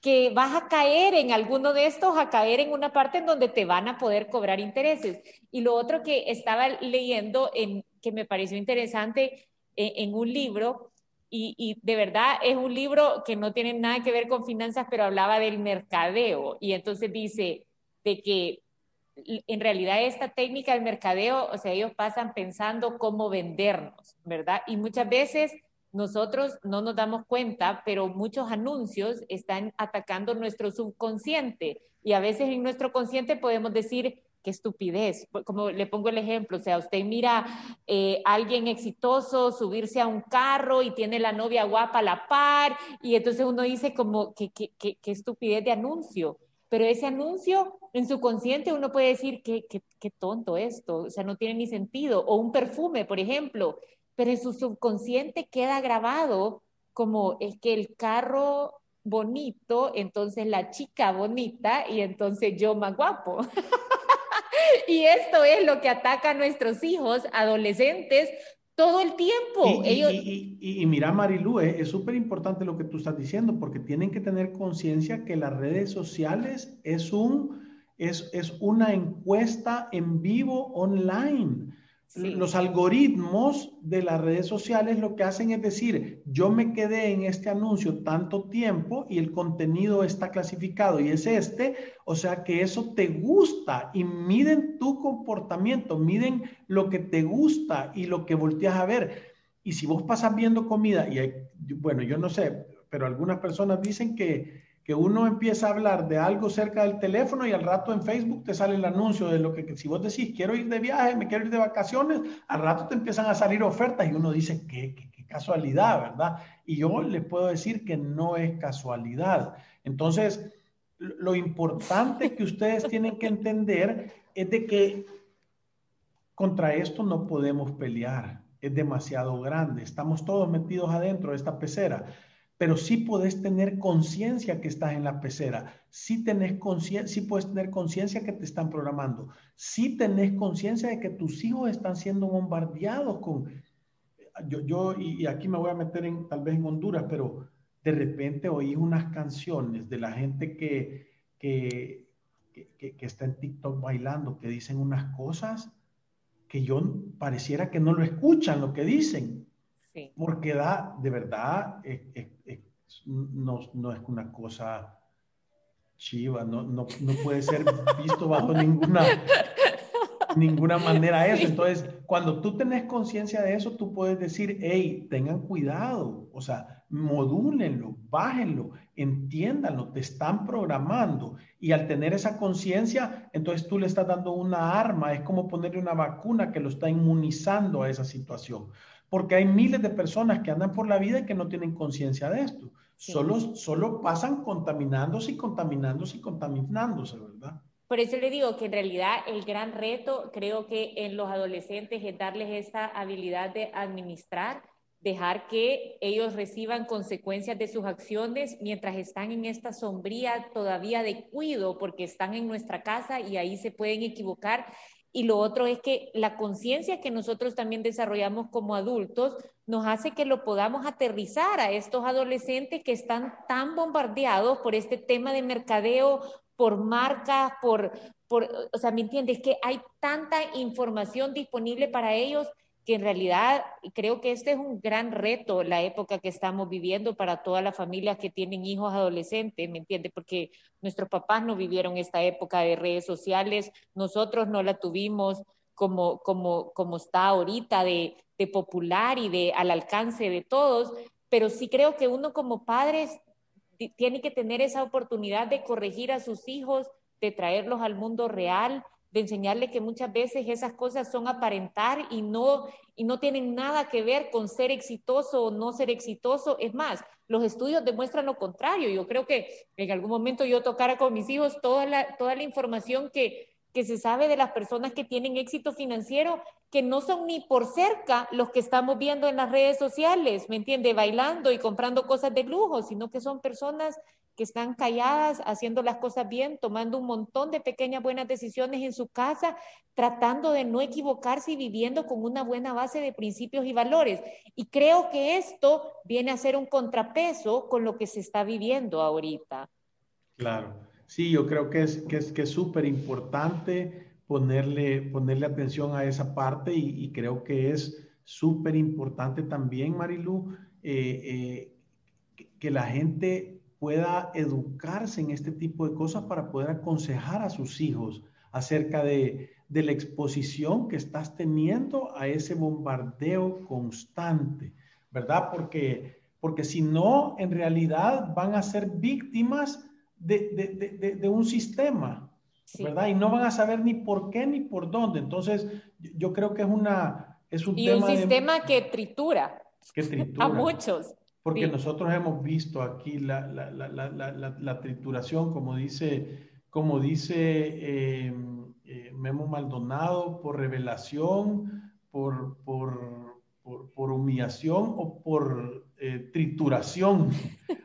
que 0.00 0.30
vas 0.34 0.60
a 0.60 0.66
caer 0.66 1.14
en 1.14 1.30
alguno 1.30 1.72
de 1.72 1.86
estos, 1.86 2.18
a 2.18 2.28
caer 2.28 2.58
en 2.58 2.72
una 2.72 2.92
parte 2.92 3.18
en 3.18 3.26
donde 3.26 3.48
te 3.48 3.64
van 3.64 3.86
a 3.86 3.98
poder 3.98 4.28
cobrar 4.28 4.58
intereses. 4.58 5.20
Y 5.52 5.60
lo 5.60 5.74
otro 5.74 6.02
que 6.02 6.24
estaba 6.32 6.68
leyendo, 6.80 7.52
en, 7.54 7.84
que 8.00 8.10
me 8.10 8.24
pareció 8.24 8.58
interesante 8.58 9.48
eh, 9.76 9.92
en 9.96 10.12
un 10.14 10.32
libro, 10.32 10.91
y, 11.34 11.78
de 11.82 11.96
verdad 11.96 12.34
es 12.42 12.56
un 12.56 12.74
libro 12.74 13.22
que 13.24 13.36
no 13.36 13.54
tiene 13.54 13.72
nada 13.72 14.04
que 14.04 14.12
ver 14.12 14.28
con 14.28 14.44
finanzas, 14.44 14.86
pero 14.90 15.04
hablaba 15.04 15.38
del 15.38 15.58
mercadeo. 15.58 16.58
Y 16.60 16.74
entonces 16.74 17.10
dice 17.10 17.66
de 18.04 18.20
que 18.20 18.60
en 19.16 19.60
realidad 19.60 20.02
esta 20.02 20.28
técnica 20.28 20.74
del 20.74 20.82
mercadeo, 20.82 21.48
o 21.50 21.56
sea, 21.56 21.72
ellos 21.72 21.92
pasan 21.94 22.34
pensando 22.34 22.98
cómo 22.98 23.30
vendernos, 23.30 24.14
¿verdad? 24.24 24.60
Y 24.66 24.76
muchas 24.76 25.08
veces 25.08 25.52
nosotros 25.90 26.58
no 26.64 26.82
nos 26.82 26.96
damos 26.96 27.24
cuenta, 27.26 27.82
pero 27.86 28.08
muchos 28.08 28.52
anuncios 28.52 29.22
están 29.28 29.72
atacando 29.78 30.34
nuestro 30.34 30.70
subconsciente. 30.70 31.80
Y 32.04 32.12
a 32.12 32.20
veces 32.20 32.50
en 32.50 32.62
nuestro 32.62 32.92
consciente 32.92 33.36
podemos 33.36 33.72
decir, 33.72 34.22
qué 34.42 34.50
estupidez. 34.50 35.28
Como 35.44 35.70
le 35.70 35.86
pongo 35.86 36.08
el 36.08 36.18
ejemplo, 36.18 36.58
o 36.58 36.60
sea, 36.60 36.78
usted 36.78 37.04
mira 37.04 37.38
a 37.38 37.46
eh, 37.86 38.22
alguien 38.24 38.68
exitoso 38.68 39.52
subirse 39.52 40.00
a 40.00 40.06
un 40.06 40.20
carro 40.22 40.82
y 40.82 40.90
tiene 40.92 41.18
la 41.18 41.32
novia 41.32 41.64
guapa 41.64 42.00
a 42.00 42.02
la 42.02 42.26
par, 42.28 42.76
y 43.02 43.14
entonces 43.14 43.44
uno 43.46 43.62
dice 43.62 43.94
como, 43.94 44.34
qué, 44.34 44.50
qué, 44.50 44.72
qué, 44.78 44.96
qué 44.96 45.10
estupidez 45.10 45.64
de 45.64 45.72
anuncio. 45.72 46.38
Pero 46.68 46.84
ese 46.84 47.06
anuncio, 47.06 47.78
en 47.92 48.08
su 48.08 48.20
consciente, 48.20 48.72
uno 48.72 48.92
puede 48.92 49.08
decir, 49.08 49.42
qué, 49.42 49.66
qué, 49.68 49.82
qué 49.98 50.10
tonto 50.10 50.56
esto, 50.56 51.02
o 51.04 51.10
sea, 51.10 51.24
no 51.24 51.36
tiene 51.36 51.54
ni 51.54 51.66
sentido. 51.66 52.24
O 52.26 52.36
un 52.36 52.50
perfume, 52.52 53.04
por 53.04 53.20
ejemplo, 53.20 53.78
pero 54.14 54.30
en 54.30 54.40
su 54.40 54.52
subconsciente 54.52 55.48
queda 55.48 55.80
grabado 55.80 56.62
como 56.92 57.36
es 57.40 57.58
que 57.58 57.74
el 57.74 57.94
carro 57.96 58.82
bonito, 59.04 59.92
entonces 59.94 60.46
la 60.46 60.70
chica 60.70 61.12
bonita 61.12 61.88
y 61.88 62.00
entonces 62.00 62.54
yo 62.58 62.74
más 62.74 62.96
guapo. 62.96 63.40
y 64.88 65.04
esto 65.04 65.44
es 65.44 65.64
lo 65.64 65.80
que 65.80 65.88
ataca 65.88 66.30
a 66.30 66.34
nuestros 66.34 66.82
hijos, 66.82 67.22
adolescentes, 67.32 68.30
todo 68.74 69.00
el 69.00 69.14
tiempo. 69.14 69.82
Y, 69.84 69.88
Ellos... 69.88 70.12
y, 70.12 70.86
mira, 70.86 71.12
Marilu, 71.12 71.60
es 71.60 71.88
súper 71.88 72.14
importante 72.14 72.64
lo 72.64 72.76
que 72.76 72.84
tú 72.84 72.96
estás 72.96 73.16
diciendo, 73.16 73.58
porque 73.58 73.78
tienen 73.78 74.10
que 74.10 74.20
tener 74.20 74.52
conciencia 74.52 75.24
que 75.24 75.36
las 75.36 75.56
redes 75.56 75.90
sociales 75.90 76.78
es, 76.84 77.12
un, 77.12 77.60
es, 77.98 78.30
es 78.32 78.54
una 78.60 78.92
encuesta 78.92 79.88
en 79.92 80.22
vivo 80.22 80.72
online. 80.74 81.74
Los 82.14 82.54
algoritmos 82.54 83.72
de 83.80 84.02
las 84.02 84.20
redes 84.20 84.46
sociales 84.46 84.98
lo 84.98 85.16
que 85.16 85.24
hacen 85.24 85.50
es 85.50 85.62
decir, 85.62 86.22
yo 86.26 86.50
me 86.50 86.74
quedé 86.74 87.10
en 87.10 87.22
este 87.22 87.48
anuncio 87.48 88.02
tanto 88.02 88.50
tiempo 88.50 89.06
y 89.08 89.18
el 89.18 89.32
contenido 89.32 90.04
está 90.04 90.30
clasificado 90.30 91.00
y 91.00 91.08
es 91.08 91.26
este, 91.26 91.74
o 92.04 92.14
sea 92.14 92.44
que 92.44 92.60
eso 92.60 92.92
te 92.94 93.06
gusta 93.06 93.90
y 93.94 94.04
miden 94.04 94.78
tu 94.78 95.00
comportamiento, 95.00 95.98
miden 95.98 96.42
lo 96.66 96.90
que 96.90 96.98
te 96.98 97.22
gusta 97.22 97.92
y 97.94 98.04
lo 98.04 98.26
que 98.26 98.34
volteas 98.34 98.74
a 98.74 98.84
ver. 98.84 99.32
Y 99.62 99.72
si 99.72 99.86
vos 99.86 100.02
pasas 100.02 100.34
viendo 100.34 100.66
comida, 100.66 101.08
y 101.08 101.32
bueno, 101.76 102.02
yo 102.02 102.18
no 102.18 102.28
sé, 102.28 102.66
pero 102.90 103.06
algunas 103.06 103.38
personas 103.38 103.80
dicen 103.80 104.14
que 104.14 104.60
que 104.84 104.94
uno 104.94 105.26
empieza 105.26 105.68
a 105.68 105.70
hablar 105.70 106.08
de 106.08 106.18
algo 106.18 106.50
cerca 106.50 106.82
del 106.82 106.98
teléfono 106.98 107.46
y 107.46 107.52
al 107.52 107.62
rato 107.62 107.92
en 107.92 108.02
Facebook 108.02 108.44
te 108.44 108.54
sale 108.54 108.74
el 108.74 108.84
anuncio 108.84 109.28
de 109.28 109.38
lo 109.38 109.52
que, 109.52 109.76
si 109.76 109.86
vos 109.86 110.02
decís, 110.02 110.34
quiero 110.34 110.56
ir 110.56 110.68
de 110.68 110.80
viaje, 110.80 111.14
me 111.14 111.28
quiero 111.28 111.44
ir 111.44 111.50
de 111.50 111.58
vacaciones, 111.58 112.20
al 112.48 112.60
rato 112.60 112.88
te 112.88 112.94
empiezan 112.94 113.26
a 113.26 113.34
salir 113.34 113.62
ofertas 113.62 114.10
y 114.10 114.14
uno 114.14 114.32
dice, 114.32 114.66
qué, 114.66 114.94
qué, 114.94 115.10
casualidad, 115.32 116.10
¿verdad? 116.10 116.36
Y 116.66 116.76
yo 116.76 117.00
les 117.00 117.24
puedo 117.24 117.46
decir 117.46 117.86
que 117.86 117.96
no 117.96 118.36
es 118.36 118.58
casualidad. 118.58 119.54
Entonces, 119.82 120.52
lo 120.98 121.34
importante 121.34 122.34
que 122.34 122.42
ustedes 122.42 122.86
tienen 122.86 123.18
que 123.18 123.28
entender 123.28 124.12
es 124.34 124.50
de 124.50 124.66
que 124.66 125.06
contra 126.34 126.74
esto 126.74 127.02
no 127.02 127.26
podemos 127.26 127.70
pelear, 127.70 128.42
es 128.60 128.74
demasiado 128.74 129.40
grande, 129.40 129.82
estamos 129.82 130.22
todos 130.26 130.50
metidos 130.50 130.90
adentro 130.90 131.30
de 131.30 131.36
esta 131.36 131.58
pecera 131.58 132.04
pero 132.62 132.76
sí 132.76 132.98
puedes 132.98 133.42
tener 133.42 133.80
conciencia 133.80 134.60
que 134.60 134.68
estás 134.68 134.92
en 134.92 135.02
la 135.02 135.20
pecera, 135.20 135.74
sí, 135.90 136.22
tenés 136.22 136.60
sí 137.06 137.22
puedes 137.22 137.48
tener 137.48 137.70
conciencia 137.70 138.22
que 138.22 138.30
te 138.30 138.44
están 138.44 138.70
programando, 138.70 139.30
sí 139.56 139.96
tenés 139.96 140.34
conciencia 140.34 140.88
de 140.88 141.00
que 141.00 141.10
tus 141.10 141.42
hijos 141.42 141.72
están 141.72 141.96
siendo 141.96 142.28
bombardeados 142.28 143.18
con, 143.18 143.52
yo, 144.46 144.60
yo 144.60 144.94
y, 144.96 145.26
aquí 145.26 145.48
me 145.48 145.58
voy 145.58 145.72
a 145.72 145.74
meter 145.74 146.04
en, 146.04 146.28
tal 146.28 146.44
vez 146.44 146.54
en 146.54 146.64
Honduras, 146.64 147.06
pero 147.10 147.48
de 147.82 147.90
repente 147.90 148.48
oí 148.48 148.76
unas 148.76 149.12
canciones 149.12 149.88
de 149.88 149.98
la 149.98 150.12
gente 150.12 150.56
que, 150.56 151.08
que, 151.40 152.06
que, 152.52 152.94
que 152.94 153.06
está 153.06 153.24
en 153.24 153.40
TikTok 153.40 153.80
bailando, 153.80 154.38
que 154.38 154.46
dicen 154.46 154.78
unas 154.78 155.16
cosas 155.16 155.72
que 156.46 156.62
yo 156.62 156.80
pareciera 157.18 157.72
que 157.72 157.80
no 157.80 157.92
lo 157.92 158.04
escuchan 158.04 158.60
lo 158.60 158.72
que 158.72 158.84
dicen. 158.84 159.48
Porque 160.16 160.54
da, 160.54 160.96
de 161.00 161.10
verdad, 161.10 161.82
no, 163.06 163.60
no, 163.74 163.92
es 163.92 164.00
una 164.06 164.32
cosa 164.32 164.98
chiva, 165.98 166.44
no, 166.44 166.62
no, 166.62 166.86
no 167.00 167.12
puede 167.22 167.42
ser 167.42 167.64
visto 168.02 168.28
bajo 168.28 168.52
ninguna, 168.54 169.04
ninguna 170.36 170.78
manera 170.78 171.26
eso. 171.26 171.46
Entonces, 171.46 171.88
cuando 172.06 172.40
tú 172.40 172.56
tenés 172.56 172.84
conciencia 172.84 173.42
de 173.42 173.54
eso, 173.54 173.72
tú 173.72 173.92
puedes 173.92 174.18
decir, 174.18 174.58
hey, 174.60 175.06
tengan 175.10 175.40
cuidado, 175.40 176.28
o 176.32 176.40
sea, 176.40 176.84
modúlenlo, 176.88 177.96
bájenlo, 178.10 178.72
entiéndanlo, 178.96 179.92
te 179.92 180.00
están 180.00 180.46
programando. 180.46 181.36
Y 181.60 181.72
al 181.72 181.86
tener 181.86 182.14
esa 182.14 182.38
conciencia, 182.38 183.30
entonces 183.32 183.68
tú 183.68 183.78
le 183.78 183.86
estás 183.86 184.06
dando 184.06 184.32
una 184.32 184.78
arma, 184.78 185.12
es 185.12 185.20
como 185.20 185.48
ponerle 185.48 185.80
una 185.80 185.94
vacuna 185.94 186.50
que 186.50 186.60
lo 186.60 186.70
está 186.70 186.88
inmunizando 186.88 187.82
a 187.82 187.90
esa 187.90 188.04
situación 188.04 188.68
porque 189.12 189.34
hay 189.34 189.44
miles 189.44 189.82
de 189.82 189.90
personas 189.90 190.40
que 190.42 190.50
andan 190.50 190.72
por 190.72 190.88
la 190.88 190.96
vida 190.96 191.18
y 191.18 191.26
que 191.26 191.34
no 191.34 191.46
tienen 191.46 191.74
conciencia 191.74 192.30
de 192.30 192.44
esto. 192.44 192.72
Solo, 192.96 193.54
solo 193.56 194.00
pasan 194.00 194.42
contaminándose 194.42 195.32
y 195.32 195.36
contaminándose 195.36 196.16
y 196.16 196.20
contaminándose, 196.22 197.18
¿verdad? 197.18 197.60
Por 197.86 198.00
eso 198.00 198.16
le 198.16 198.30
digo 198.30 198.56
que 198.56 198.64
en 198.64 198.72
realidad 198.72 199.16
el 199.26 199.44
gran 199.44 199.74
reto 199.74 200.30
creo 200.32 200.66
que 200.66 200.94
en 200.96 201.18
los 201.18 201.30
adolescentes 201.30 202.02
es 202.02 202.16
darles 202.16 202.68
esa 202.68 202.86
habilidad 202.86 203.52
de 203.52 203.70
administrar, 203.74 204.62
dejar 205.00 205.46
que 205.46 205.98
ellos 206.00 206.32
reciban 206.32 206.86
consecuencias 206.86 207.58
de 207.58 207.68
sus 207.68 207.84
acciones 207.84 208.56
mientras 208.62 208.96
están 208.96 209.30
en 209.30 209.44
esta 209.44 209.74
sombría 209.74 210.48
todavía 210.54 211.02
de 211.02 211.28
cuido, 211.28 211.76
porque 211.76 212.04
están 212.04 212.32
en 212.32 212.48
nuestra 212.48 212.82
casa 212.82 213.20
y 213.20 213.36
ahí 213.36 213.58
se 213.58 213.72
pueden 213.72 214.02
equivocar 214.04 214.72
y 215.12 215.24
lo 215.24 215.36
otro 215.38 215.66
es 215.66 215.80
que 215.80 216.10
la 216.14 216.36
conciencia 216.36 217.00
que 217.00 217.10
nosotros 217.10 217.54
también 217.54 217.82
desarrollamos 217.82 218.48
como 218.50 218.74
adultos 218.74 219.36
nos 219.66 219.86
hace 219.86 220.12
que 220.12 220.24
lo 220.24 220.42
podamos 220.42 220.86
aterrizar 220.86 221.60
a 221.60 221.70
estos 221.70 222.04
adolescentes 222.04 222.82
que 222.82 222.92
están 222.92 223.34
tan 223.46 223.76
bombardeados 223.76 224.58
por 224.58 224.74
este 224.74 224.96
tema 224.96 225.32
de 225.32 225.42
mercadeo, 225.42 226.22
por 226.56 226.78
marcas, 226.78 227.52
por, 227.60 227.92
por, 228.26 228.48
o 228.72 228.78
sea, 228.78 228.90
¿me 228.90 229.02
entiendes? 229.02 229.40
Que 229.42 229.58
hay 229.62 229.80
tanta 230.00 230.38
información 230.54 231.34
disponible 231.34 231.88
para 231.88 232.14
ellos 232.14 232.48
que 232.84 232.94
en 232.94 233.02
realidad 233.02 233.64
creo 233.94 234.20
que 234.20 234.32
este 234.32 234.52
es 234.52 234.58
un 234.58 234.80
gran 234.80 235.12
reto, 235.12 235.62
la 235.62 235.82
época 235.82 236.18
que 236.18 236.28
estamos 236.28 236.68
viviendo 236.68 237.14
para 237.14 237.42
todas 237.42 237.62
las 237.62 237.76
familias 237.76 238.18
que 238.18 238.30
tienen 238.30 238.64
hijos 238.64 238.92
adolescentes, 238.92 239.70
¿me 239.70 239.78
entiende? 239.78 240.10
Porque 240.10 240.50
nuestros 240.80 241.08
papás 241.08 241.44
no 241.44 241.54
vivieron 241.54 241.96
esta 241.96 242.22
época 242.22 242.60
de 242.60 242.76
redes 242.76 243.06
sociales, 243.06 243.70
nosotros 243.94 244.48
no 244.48 244.62
la 244.62 244.74
tuvimos 244.74 245.42
como, 245.74 246.18
como, 246.18 246.72
como 246.72 246.96
está 246.96 247.26
ahorita 247.26 247.84
de, 247.84 248.16
de 248.36 248.46
popular 248.46 249.18
y 249.18 249.28
de 249.28 249.52
al 249.54 249.70
alcance 249.70 250.28
de 250.28 250.42
todos, 250.42 250.92
pero 251.28 251.50
sí 251.50 251.68
creo 251.68 251.96
que 251.96 252.08
uno 252.08 252.32
como 252.32 252.64
padres 252.64 253.20
tiene 253.96 254.20
que 254.20 254.30
tener 254.30 254.60
esa 254.60 254.82
oportunidad 254.82 255.46
de 255.46 255.62
corregir 255.62 256.12
a 256.12 256.20
sus 256.20 256.48
hijos, 256.48 256.88
de 257.20 257.30
traerlos 257.30 257.80
al 257.80 257.94
mundo 257.94 258.28
real, 258.28 258.84
de 259.12 259.20
enseñarle 259.20 259.70
que 259.70 259.80
muchas 259.80 260.12
veces 260.12 260.46
esas 260.48 260.72
cosas 260.72 261.12
son 261.12 261.28
aparentar 261.28 262.06
y 262.10 262.22
no, 262.22 262.66
y 262.96 263.04
no 263.04 263.20
tienen 263.20 263.54
nada 263.54 263.88
que 263.88 264.02
ver 264.02 264.30
con 264.30 264.48
ser 264.48 264.70
exitoso 264.70 265.44
o 265.44 265.50
no 265.50 265.72
ser 265.72 265.90
exitoso. 265.90 266.56
Es 266.58 266.74
más, 266.74 267.04
los 267.28 267.44
estudios 267.44 267.84
demuestran 267.84 268.26
lo 268.26 268.38
contrario. 268.38 268.88
Yo 268.88 269.06
creo 269.06 269.26
que 269.26 269.66
en 269.76 269.90
algún 269.90 270.10
momento 270.10 270.44
yo 270.44 270.62
tocara 270.62 270.96
con 270.96 271.12
mis 271.12 271.28
hijos 271.28 271.60
toda 271.60 271.84
la, 271.86 272.16
toda 272.16 272.34
la 272.34 272.42
información 272.42 273.10
que, 273.12 273.54
que 273.74 273.84
se 273.84 273.98
sabe 273.98 274.28
de 274.28 274.36
las 274.36 274.52
personas 274.52 274.92
que 274.92 275.04
tienen 275.04 275.36
éxito 275.36 275.72
financiero, 275.72 276.42
que 276.70 276.82
no 276.82 277.02
son 277.02 277.26
ni 277.26 277.40
por 277.40 277.66
cerca 277.66 278.28
los 278.32 278.50
que 278.50 278.60
estamos 278.60 278.96
viendo 278.98 279.28
en 279.28 279.36
las 279.36 279.50
redes 279.50 279.78
sociales, 279.78 280.48
¿me 280.48 280.56
entiende? 280.56 280.94
Bailando 280.94 281.52
y 281.52 281.58
comprando 281.58 282.06
cosas 282.06 282.32
de 282.34 282.44
lujo, 282.44 282.82
sino 282.82 283.10
que 283.10 283.20
son 283.20 283.40
personas 283.40 283.98
que 284.36 284.42
están 284.42 284.74
calladas, 284.74 285.42
haciendo 285.44 285.82
las 285.82 285.96
cosas 285.96 286.28
bien, 286.28 286.58
tomando 286.60 286.98
un 286.98 287.06
montón 287.06 287.50
de 287.50 287.60
pequeñas 287.60 288.02
buenas 288.02 288.28
decisiones 288.28 288.82
en 288.82 288.92
su 288.92 289.08
casa, 289.08 289.56
tratando 289.94 290.52
de 290.52 290.64
no 290.64 290.80
equivocarse 290.80 291.52
y 291.52 291.56
viviendo 291.56 292.06
con 292.06 292.22
una 292.22 292.42
buena 292.42 292.72
base 292.72 293.00
de 293.00 293.12
principios 293.12 293.66
y 293.66 293.72
valores. 293.72 294.20
Y 294.54 294.66
creo 294.66 295.10
que 295.10 295.36
esto 295.36 295.92
viene 296.04 296.30
a 296.30 296.36
ser 296.36 296.56
un 296.56 296.66
contrapeso 296.66 297.68
con 297.68 297.84
lo 297.84 297.96
que 297.96 298.06
se 298.06 298.20
está 298.20 298.44
viviendo 298.44 299.02
ahorita. 299.02 299.68
Claro, 300.36 300.74
sí, 301.06 301.30
yo 301.30 301.46
creo 301.46 301.68
que 301.70 301.82
es 301.82 302.02
que 302.02 302.16
es 302.16 302.32
que 302.32 302.46
súper 302.46 302.84
importante 302.84 304.12
ponerle, 304.26 305.02
ponerle 305.02 305.46
atención 305.46 305.94
a 305.94 306.04
esa 306.04 306.34
parte 306.34 306.72
y, 306.74 307.12
creo 307.12 307.44
que 307.44 307.70
es 307.70 308.02
súper 308.24 308.74
importante 308.76 309.42
también, 309.42 309.94
Marilu, 309.94 310.56
eh, 310.82 311.20
eh, 311.24 312.46
que 312.58 312.70
la 312.70 312.84
gente 312.84 313.61
pueda 313.82 314.30
educarse 314.34 315.20
en 315.20 315.32
este 315.32 315.50
tipo 315.50 315.88
de 315.88 315.96
cosas 315.96 316.22
para 316.26 316.52
poder 316.52 316.70
aconsejar 316.70 317.42
a 317.42 317.50
sus 317.50 317.80
hijos 317.80 318.22
acerca 318.52 319.02
de, 319.02 319.50
la 319.70 319.90
exposición 319.90 320.86
que 320.86 320.94
estás 320.94 321.34
teniendo 321.34 322.16
a 322.16 322.28
ese 322.28 322.54
bombardeo 322.54 323.66
constante, 323.66 324.72
¿verdad? 325.10 325.48
Porque, 325.50 326.20
porque 326.38 326.62
si 326.62 326.80
no, 326.80 327.34
en 327.40 327.50
realidad 327.50 328.32
van 328.36 328.54
a 328.54 328.62
ser 328.62 328.88
víctimas 328.88 329.84
de, 330.16 331.28
un 331.28 331.44
sistema, 331.44 332.30
¿verdad? 332.78 333.08
Y 333.08 333.14
no 333.14 333.32
van 333.32 333.46
a 333.46 333.50
saber 333.50 333.80
ni 333.80 333.94
por 333.94 334.30
qué 334.30 334.46
ni 334.46 334.60
por 334.60 334.92
dónde. 334.92 335.18
Entonces, 335.18 335.66
yo 335.98 336.32
creo 336.32 336.54
que 336.54 336.62
es 336.62 336.68
una... 336.68 337.40
Es 337.50 337.66
un 337.66 337.76
y 337.76 337.88
un 337.88 338.06
sistema 338.06 338.60
que 338.60 338.80
tritura. 338.82 339.60
Que 339.92 340.02
tritura. 340.04 340.46
A 340.46 340.48
muchos. 340.50 341.16
Porque 341.42 341.66
nosotros 341.66 342.12
hemos 342.12 342.42
visto 342.42 342.82
aquí 342.82 343.18
la, 343.18 343.46
la, 343.48 343.70
la, 343.70 343.88
la, 343.90 344.80
trituración, 344.80 345.52
como 345.52 345.74
dice, 345.74 346.50
como 346.70 347.00
dice 347.00 348.26
em, 348.26 348.72
eh, 348.84 349.10
Memo 349.12 349.48
Maldonado, 349.48 350.40
por 350.40 350.56
revelación, 350.56 351.90
por, 352.12 352.58
por, 352.58 353.42
por, 353.62 354.12
humillación 354.12 354.94
o 354.96 355.20
por 355.20 355.86
eh, 355.98 356.30
trituración. 356.32 357.30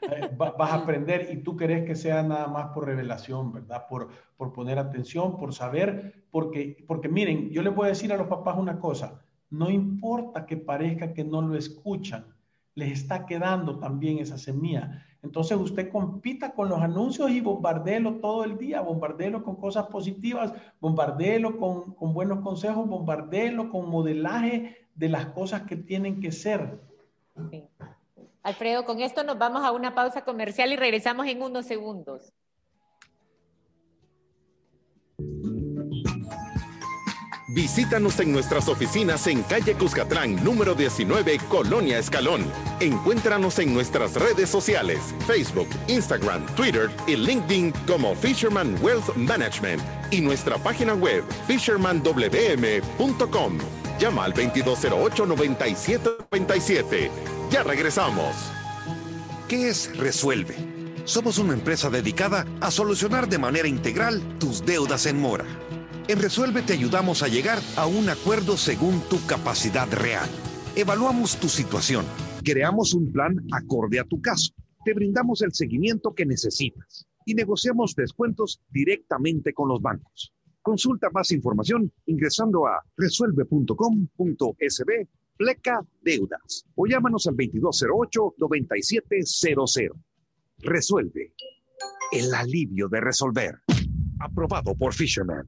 Eh, 0.10 0.30
vas 0.38 0.72
a 0.72 0.76
aprender 0.76 1.28
y 1.34 1.44
tú 1.44 1.58
querés 1.58 1.84
que 1.86 1.94
sea 1.94 2.24
nada 2.24 2.48
más 2.48 2.68
por 2.68 2.86
revelación, 2.86 3.52
¿verdad? 3.52 3.88
Por, 3.90 4.08
por 4.38 4.54
poner 4.54 4.80
atención, 4.80 5.38
por 5.38 5.54
saber, 5.54 6.24
porque, 6.32 6.86
porque 6.88 7.10
miren, 7.10 7.50
yo 7.50 7.62
les 7.62 7.76
voy 7.76 7.88
a 7.88 7.90
decir 7.90 8.14
a 8.14 8.18
los 8.18 8.28
papás 8.28 8.58
una 8.58 8.80
cosa, 8.80 9.22
no 9.50 9.70
importa 9.70 10.46
que 10.46 10.56
parezca 10.56 11.14
que 11.14 11.26
no 11.26 11.42
lo 11.42 11.58
escuchan 11.58 12.26
les 12.78 12.92
está 12.92 13.26
quedando 13.26 13.80
también 13.80 14.20
esa 14.20 14.38
semilla. 14.38 15.04
Entonces 15.24 15.58
usted 15.58 15.92
compita 15.92 16.52
con 16.52 16.70
los 16.70 16.80
anuncios 16.80 17.32
y 17.32 17.42
bombardelo 17.42 18.18
todo 18.18 18.44
el 18.44 18.56
día, 18.56 18.82
bombardelo 18.82 19.44
con 19.44 19.56
cosas 19.56 19.88
positivas, 19.88 20.54
bombardelo 20.80 21.58
con, 21.58 21.96
con 21.96 22.14
buenos 22.14 22.42
consejos, 22.42 22.88
bombardelo 22.88 23.72
con 23.72 23.90
modelaje 23.90 24.78
de 24.94 25.10
las 25.10 25.26
cosas 25.26 25.64
que 25.64 25.76
tienen 25.76 26.22
que 26.22 26.32
ser. 26.32 26.80
Alfredo, 28.44 28.86
con 28.86 29.02
esto 29.02 29.24
nos 29.24 29.40
vamos 29.40 29.64
a 29.64 29.72
una 29.72 29.96
pausa 29.96 30.24
comercial 30.24 30.72
y 30.72 30.76
regresamos 30.76 31.26
en 31.26 31.42
unos 31.42 31.66
segundos. 31.66 32.32
Visítanos 37.58 38.20
en 38.20 38.32
nuestras 38.32 38.68
oficinas 38.68 39.26
en 39.26 39.42
calle 39.42 39.74
Cuscatlán, 39.74 40.44
número 40.44 40.76
19, 40.76 41.40
Colonia 41.50 41.98
Escalón. 41.98 42.46
Encuéntranos 42.80 43.58
en 43.58 43.74
nuestras 43.74 44.14
redes 44.14 44.48
sociales, 44.48 45.00
Facebook, 45.26 45.68
Instagram, 45.88 46.46
Twitter 46.56 46.92
y 47.08 47.16
LinkedIn 47.16 47.72
como 47.88 48.14
Fisherman 48.14 48.78
Wealth 48.84 49.16
Management 49.16 49.82
y 50.12 50.22
nuestra 50.22 50.60
página 50.60 50.94
web 50.94 51.24
fishermanwm.com. 51.48 53.58
Llama 54.00 54.26
al 54.26 54.36
2208-9797. 54.36 57.10
Ya 57.50 57.64
regresamos. 57.64 58.36
¿Qué 59.48 59.70
es 59.70 59.98
Resuelve? 59.98 60.56
Somos 61.06 61.40
una 61.40 61.54
empresa 61.54 61.90
dedicada 61.90 62.46
a 62.62 62.70
solucionar 62.70 63.28
de 63.28 63.40
manera 63.40 63.68
integral 63.68 64.22
tus 64.38 64.64
deudas 64.64 65.08
en 65.08 65.20
mora 65.20 65.46
en 66.08 66.20
Resuelve 66.20 66.62
te 66.62 66.74
ayudamos 66.74 67.24
a 67.24 67.28
llegar 67.28 67.60
a 67.76 67.86
un 67.86 68.08
acuerdo 68.10 68.56
según 68.58 69.02
tu 69.10 69.24
capacidad 69.26 69.92
real. 69.92 70.30
Evaluamos 70.76 71.38
tu 71.38 71.50
situación, 71.50 72.06
creamos 72.44 72.94
un 72.94 73.12
plan 73.12 73.36
acorde 73.52 74.00
a 74.00 74.06
tu 74.06 74.22
caso, 74.22 74.54
te 74.86 74.94
brindamos 74.94 75.42
el 75.42 75.54
seguimiento 75.54 76.16
que 76.16 76.26
necesitas 76.26 77.06
y 77.26 77.34
negociamos 77.34 77.94
descuentos 77.96 78.62
directamente 78.70 79.54
con 79.54 79.68
los 79.70 79.82
bancos. 79.82 80.32
Consulta 80.62 81.10
más 81.10 81.32
información 81.32 81.92
ingresando 82.06 82.68
a 82.68 82.84
resuelve.com.sb 82.96 85.08
pleca 85.38 85.82
deudas 86.02 86.66
o 86.76 86.86
llámanos 86.88 87.28
al 87.28 87.36
2208-9700. 87.36 89.92
Resuelve. 90.60 91.34
El 92.12 92.34
alivio 92.34 92.90
de 92.90 93.00
resolver. 93.02 93.60
Aprobado 94.20 94.76
por 94.76 94.94
Fisherman. 94.94 95.48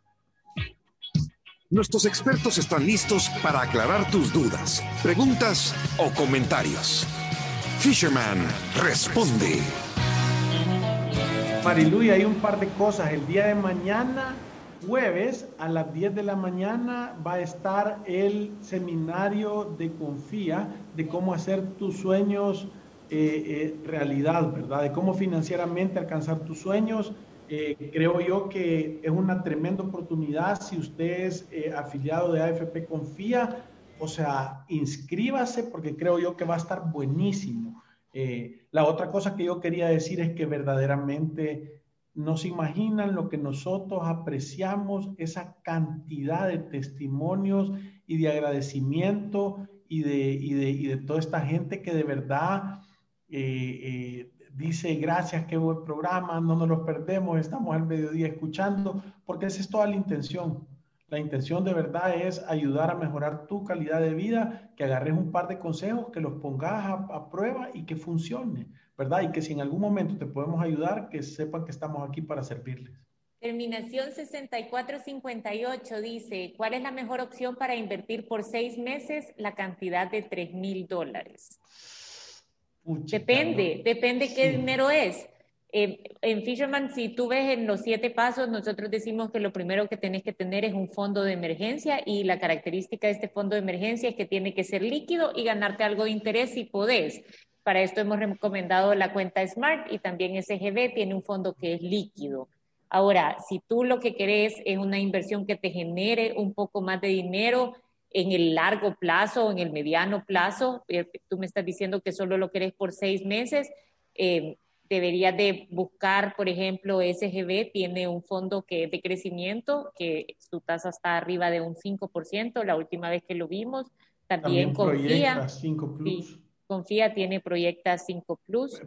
Nuestros 1.71 2.05
expertos 2.05 2.57
están 2.57 2.85
listos 2.85 3.29
para 3.41 3.61
aclarar 3.61 4.11
tus 4.11 4.33
dudas, 4.33 4.83
preguntas 5.01 5.73
o 5.97 6.13
comentarios. 6.13 7.07
Fisherman 7.79 8.39
responde. 8.83 9.61
Marilu, 11.63 12.01
hay 12.11 12.25
un 12.25 12.35
par 12.35 12.59
de 12.59 12.67
cosas. 12.77 13.13
El 13.13 13.25
día 13.25 13.47
de 13.47 13.55
mañana, 13.55 14.35
jueves, 14.85 15.47
a 15.59 15.69
las 15.69 15.93
10 15.93 16.13
de 16.13 16.23
la 16.23 16.35
mañana, 16.35 17.15
va 17.25 17.35
a 17.35 17.39
estar 17.39 17.99
el 18.05 18.51
seminario 18.59 19.73
de 19.79 19.93
Confía 19.93 20.67
de 20.97 21.07
cómo 21.07 21.33
hacer 21.33 21.61
tus 21.79 21.95
sueños 21.95 22.67
eh, 23.09 23.43
eh, 23.47 23.87
realidad, 23.87 24.51
¿verdad? 24.51 24.81
De 24.81 24.91
cómo 24.91 25.13
financieramente 25.13 25.99
alcanzar 25.99 26.39
tus 26.39 26.59
sueños 26.59 27.13
eh, 27.53 27.91
creo 27.91 28.21
yo 28.21 28.47
que 28.47 29.01
es 29.03 29.11
una 29.11 29.43
tremenda 29.43 29.83
oportunidad 29.83 30.61
si 30.61 30.77
usted 30.77 31.25
es 31.25 31.49
eh, 31.51 31.73
afiliado 31.75 32.31
de 32.31 32.41
AFP 32.41 32.85
Confía, 32.85 33.65
o 33.99 34.07
sea, 34.07 34.63
inscríbase 34.69 35.63
porque 35.63 35.97
creo 35.97 36.17
yo 36.17 36.37
que 36.37 36.45
va 36.45 36.53
a 36.53 36.59
estar 36.59 36.89
buenísimo. 36.89 37.83
Eh, 38.13 38.67
la 38.71 38.85
otra 38.85 39.11
cosa 39.11 39.35
que 39.35 39.43
yo 39.43 39.59
quería 39.59 39.89
decir 39.89 40.21
es 40.21 40.31
que 40.33 40.45
verdaderamente 40.45 41.81
no 42.13 42.37
se 42.37 42.47
imaginan 42.47 43.15
lo 43.15 43.27
que 43.27 43.37
nosotros 43.37 44.01
apreciamos, 44.05 45.09
esa 45.17 45.57
cantidad 45.61 46.47
de 46.47 46.57
testimonios 46.59 47.73
y 48.07 48.17
de 48.17 48.29
agradecimiento 48.29 49.67
y 49.89 50.03
de, 50.03 50.31
y 50.31 50.53
de, 50.53 50.69
y 50.69 50.87
de 50.87 50.97
toda 50.97 51.19
esta 51.19 51.41
gente 51.41 51.81
que 51.81 51.93
de 51.93 52.03
verdad 52.03 52.79
eh, 53.29 53.79
eh, 53.83 54.31
dice 54.61 54.93
gracias, 54.95 55.45
qué 55.47 55.57
buen 55.57 55.83
programa, 55.83 56.39
no 56.39 56.55
nos 56.55 56.67
los 56.67 56.81
perdemos, 56.81 57.39
estamos 57.39 57.75
al 57.75 57.85
mediodía 57.85 58.27
escuchando, 58.27 59.03
porque 59.25 59.47
esa 59.47 59.59
es 59.59 59.69
toda 59.69 59.87
la 59.87 59.95
intención. 59.95 60.67
La 61.07 61.19
intención 61.19 61.65
de 61.65 61.73
verdad 61.73 62.15
es 62.15 62.41
ayudar 62.47 62.91
a 62.91 62.95
mejorar 62.95 63.47
tu 63.47 63.65
calidad 63.65 63.99
de 63.99 64.13
vida, 64.13 64.71
que 64.77 64.83
agarres 64.85 65.13
un 65.13 65.31
par 65.31 65.47
de 65.47 65.59
consejos, 65.59 66.07
que 66.13 66.21
los 66.21 66.39
pongas 66.41 66.85
a, 66.85 67.29
prueba 67.29 67.69
y 67.73 67.85
que 67.85 67.95
funcione, 67.95 68.67
¿verdad? 68.97 69.23
Y 69.23 69.31
que 69.31 69.41
si 69.41 69.51
en 69.53 69.61
algún 69.61 69.81
momento 69.81 70.15
te 70.17 70.25
podemos 70.25 70.63
ayudar, 70.63 71.09
que 71.09 71.23
sepan 71.23 71.65
que 71.65 71.71
estamos 71.71 72.07
aquí 72.07 72.21
para 72.21 72.43
servirles. 72.43 72.93
Terminación 73.39 74.11
6458 74.11 76.01
dice, 76.01 76.53
¿cuál 76.55 76.75
es 76.75 76.83
la 76.83 76.91
mejor 76.91 77.19
opción 77.19 77.55
para 77.55 77.75
invertir 77.75 78.27
por 78.27 78.43
seis 78.43 78.77
meses 78.77 79.33
la 79.35 79.55
cantidad 79.55 80.09
de 80.09 80.21
3 80.21 80.53
mil 80.53 80.87
dólares? 80.87 81.59
Depende, 82.83 83.81
depende 83.83 84.33
qué 84.33 84.51
dinero 84.51 84.89
es. 84.89 85.27
Eh, 85.73 86.03
en 86.21 86.43
Fisherman, 86.43 86.93
si 86.93 87.09
tú 87.09 87.29
ves 87.29 87.57
en 87.57 87.65
los 87.65 87.81
siete 87.81 88.09
pasos, 88.09 88.49
nosotros 88.49 88.91
decimos 88.91 89.31
que 89.31 89.39
lo 89.39 89.53
primero 89.53 89.87
que 89.87 89.95
tenés 89.95 90.21
que 90.23 90.33
tener 90.33 90.65
es 90.65 90.73
un 90.73 90.89
fondo 90.89 91.23
de 91.23 91.31
emergencia 91.31 92.01
y 92.05 92.25
la 92.25 92.39
característica 92.39 93.07
de 93.07 93.13
este 93.13 93.29
fondo 93.29 93.55
de 93.55 93.61
emergencia 93.61 94.09
es 94.09 94.15
que 94.15 94.25
tiene 94.25 94.53
que 94.53 94.65
ser 94.65 94.81
líquido 94.81 95.31
y 95.33 95.45
ganarte 95.45 95.83
algo 95.83 96.03
de 96.03 96.11
interés 96.11 96.51
si 96.51 96.65
podés. 96.65 97.21
Para 97.63 97.81
esto 97.81 98.01
hemos 98.01 98.19
recomendado 98.19 98.95
la 98.95 99.13
cuenta 99.13 99.47
Smart 99.47 99.91
y 99.91 99.99
también 99.99 100.41
SGB 100.41 100.93
tiene 100.93 101.13
un 101.13 101.23
fondo 101.23 101.53
que 101.53 101.75
es 101.75 101.81
líquido. 101.81 102.49
Ahora, 102.89 103.37
si 103.47 103.59
tú 103.59 103.85
lo 103.85 104.01
que 104.01 104.15
querés 104.15 104.55
es 104.65 104.77
una 104.77 104.99
inversión 104.99 105.45
que 105.45 105.55
te 105.55 105.69
genere 105.69 106.33
un 106.35 106.53
poco 106.53 106.81
más 106.81 106.99
de 106.99 107.07
dinero 107.07 107.75
en 108.13 108.31
el 108.31 108.55
largo 108.55 108.95
plazo 108.95 109.51
en 109.51 109.59
el 109.59 109.71
mediano 109.71 110.25
plazo, 110.25 110.83
eh, 110.87 111.05
tú 111.29 111.37
me 111.37 111.45
estás 111.45 111.65
diciendo 111.65 112.01
que 112.01 112.11
solo 112.11 112.37
lo 112.37 112.51
querés 112.51 112.73
por 112.73 112.91
seis 112.91 113.25
meses, 113.25 113.69
eh, 114.15 114.57
deberías 114.89 115.35
de 115.37 115.67
buscar, 115.71 116.35
por 116.35 116.49
ejemplo, 116.49 117.01
SGB 117.01 117.71
tiene 117.71 118.09
un 118.09 118.21
fondo 118.21 118.63
que 118.63 118.83
es 118.83 118.91
de 118.91 119.01
crecimiento, 119.01 119.93
que 119.97 120.35
su 120.37 120.59
tasa 120.59 120.89
está 120.89 121.15
arriba 121.15 121.49
de 121.49 121.61
un 121.61 121.75
5%, 121.75 122.63
la 122.65 122.75
última 122.75 123.09
vez 123.09 123.23
que 123.25 123.35
lo 123.35 123.47
vimos. 123.47 123.87
También, 124.27 124.73
confía. 124.73 125.47
5 125.47 125.97
plus. 125.97 126.39
Confía 126.71 127.13
tiene 127.13 127.41
Proyecta 127.41 127.97
5 127.97 128.39
Plus. 128.47 128.81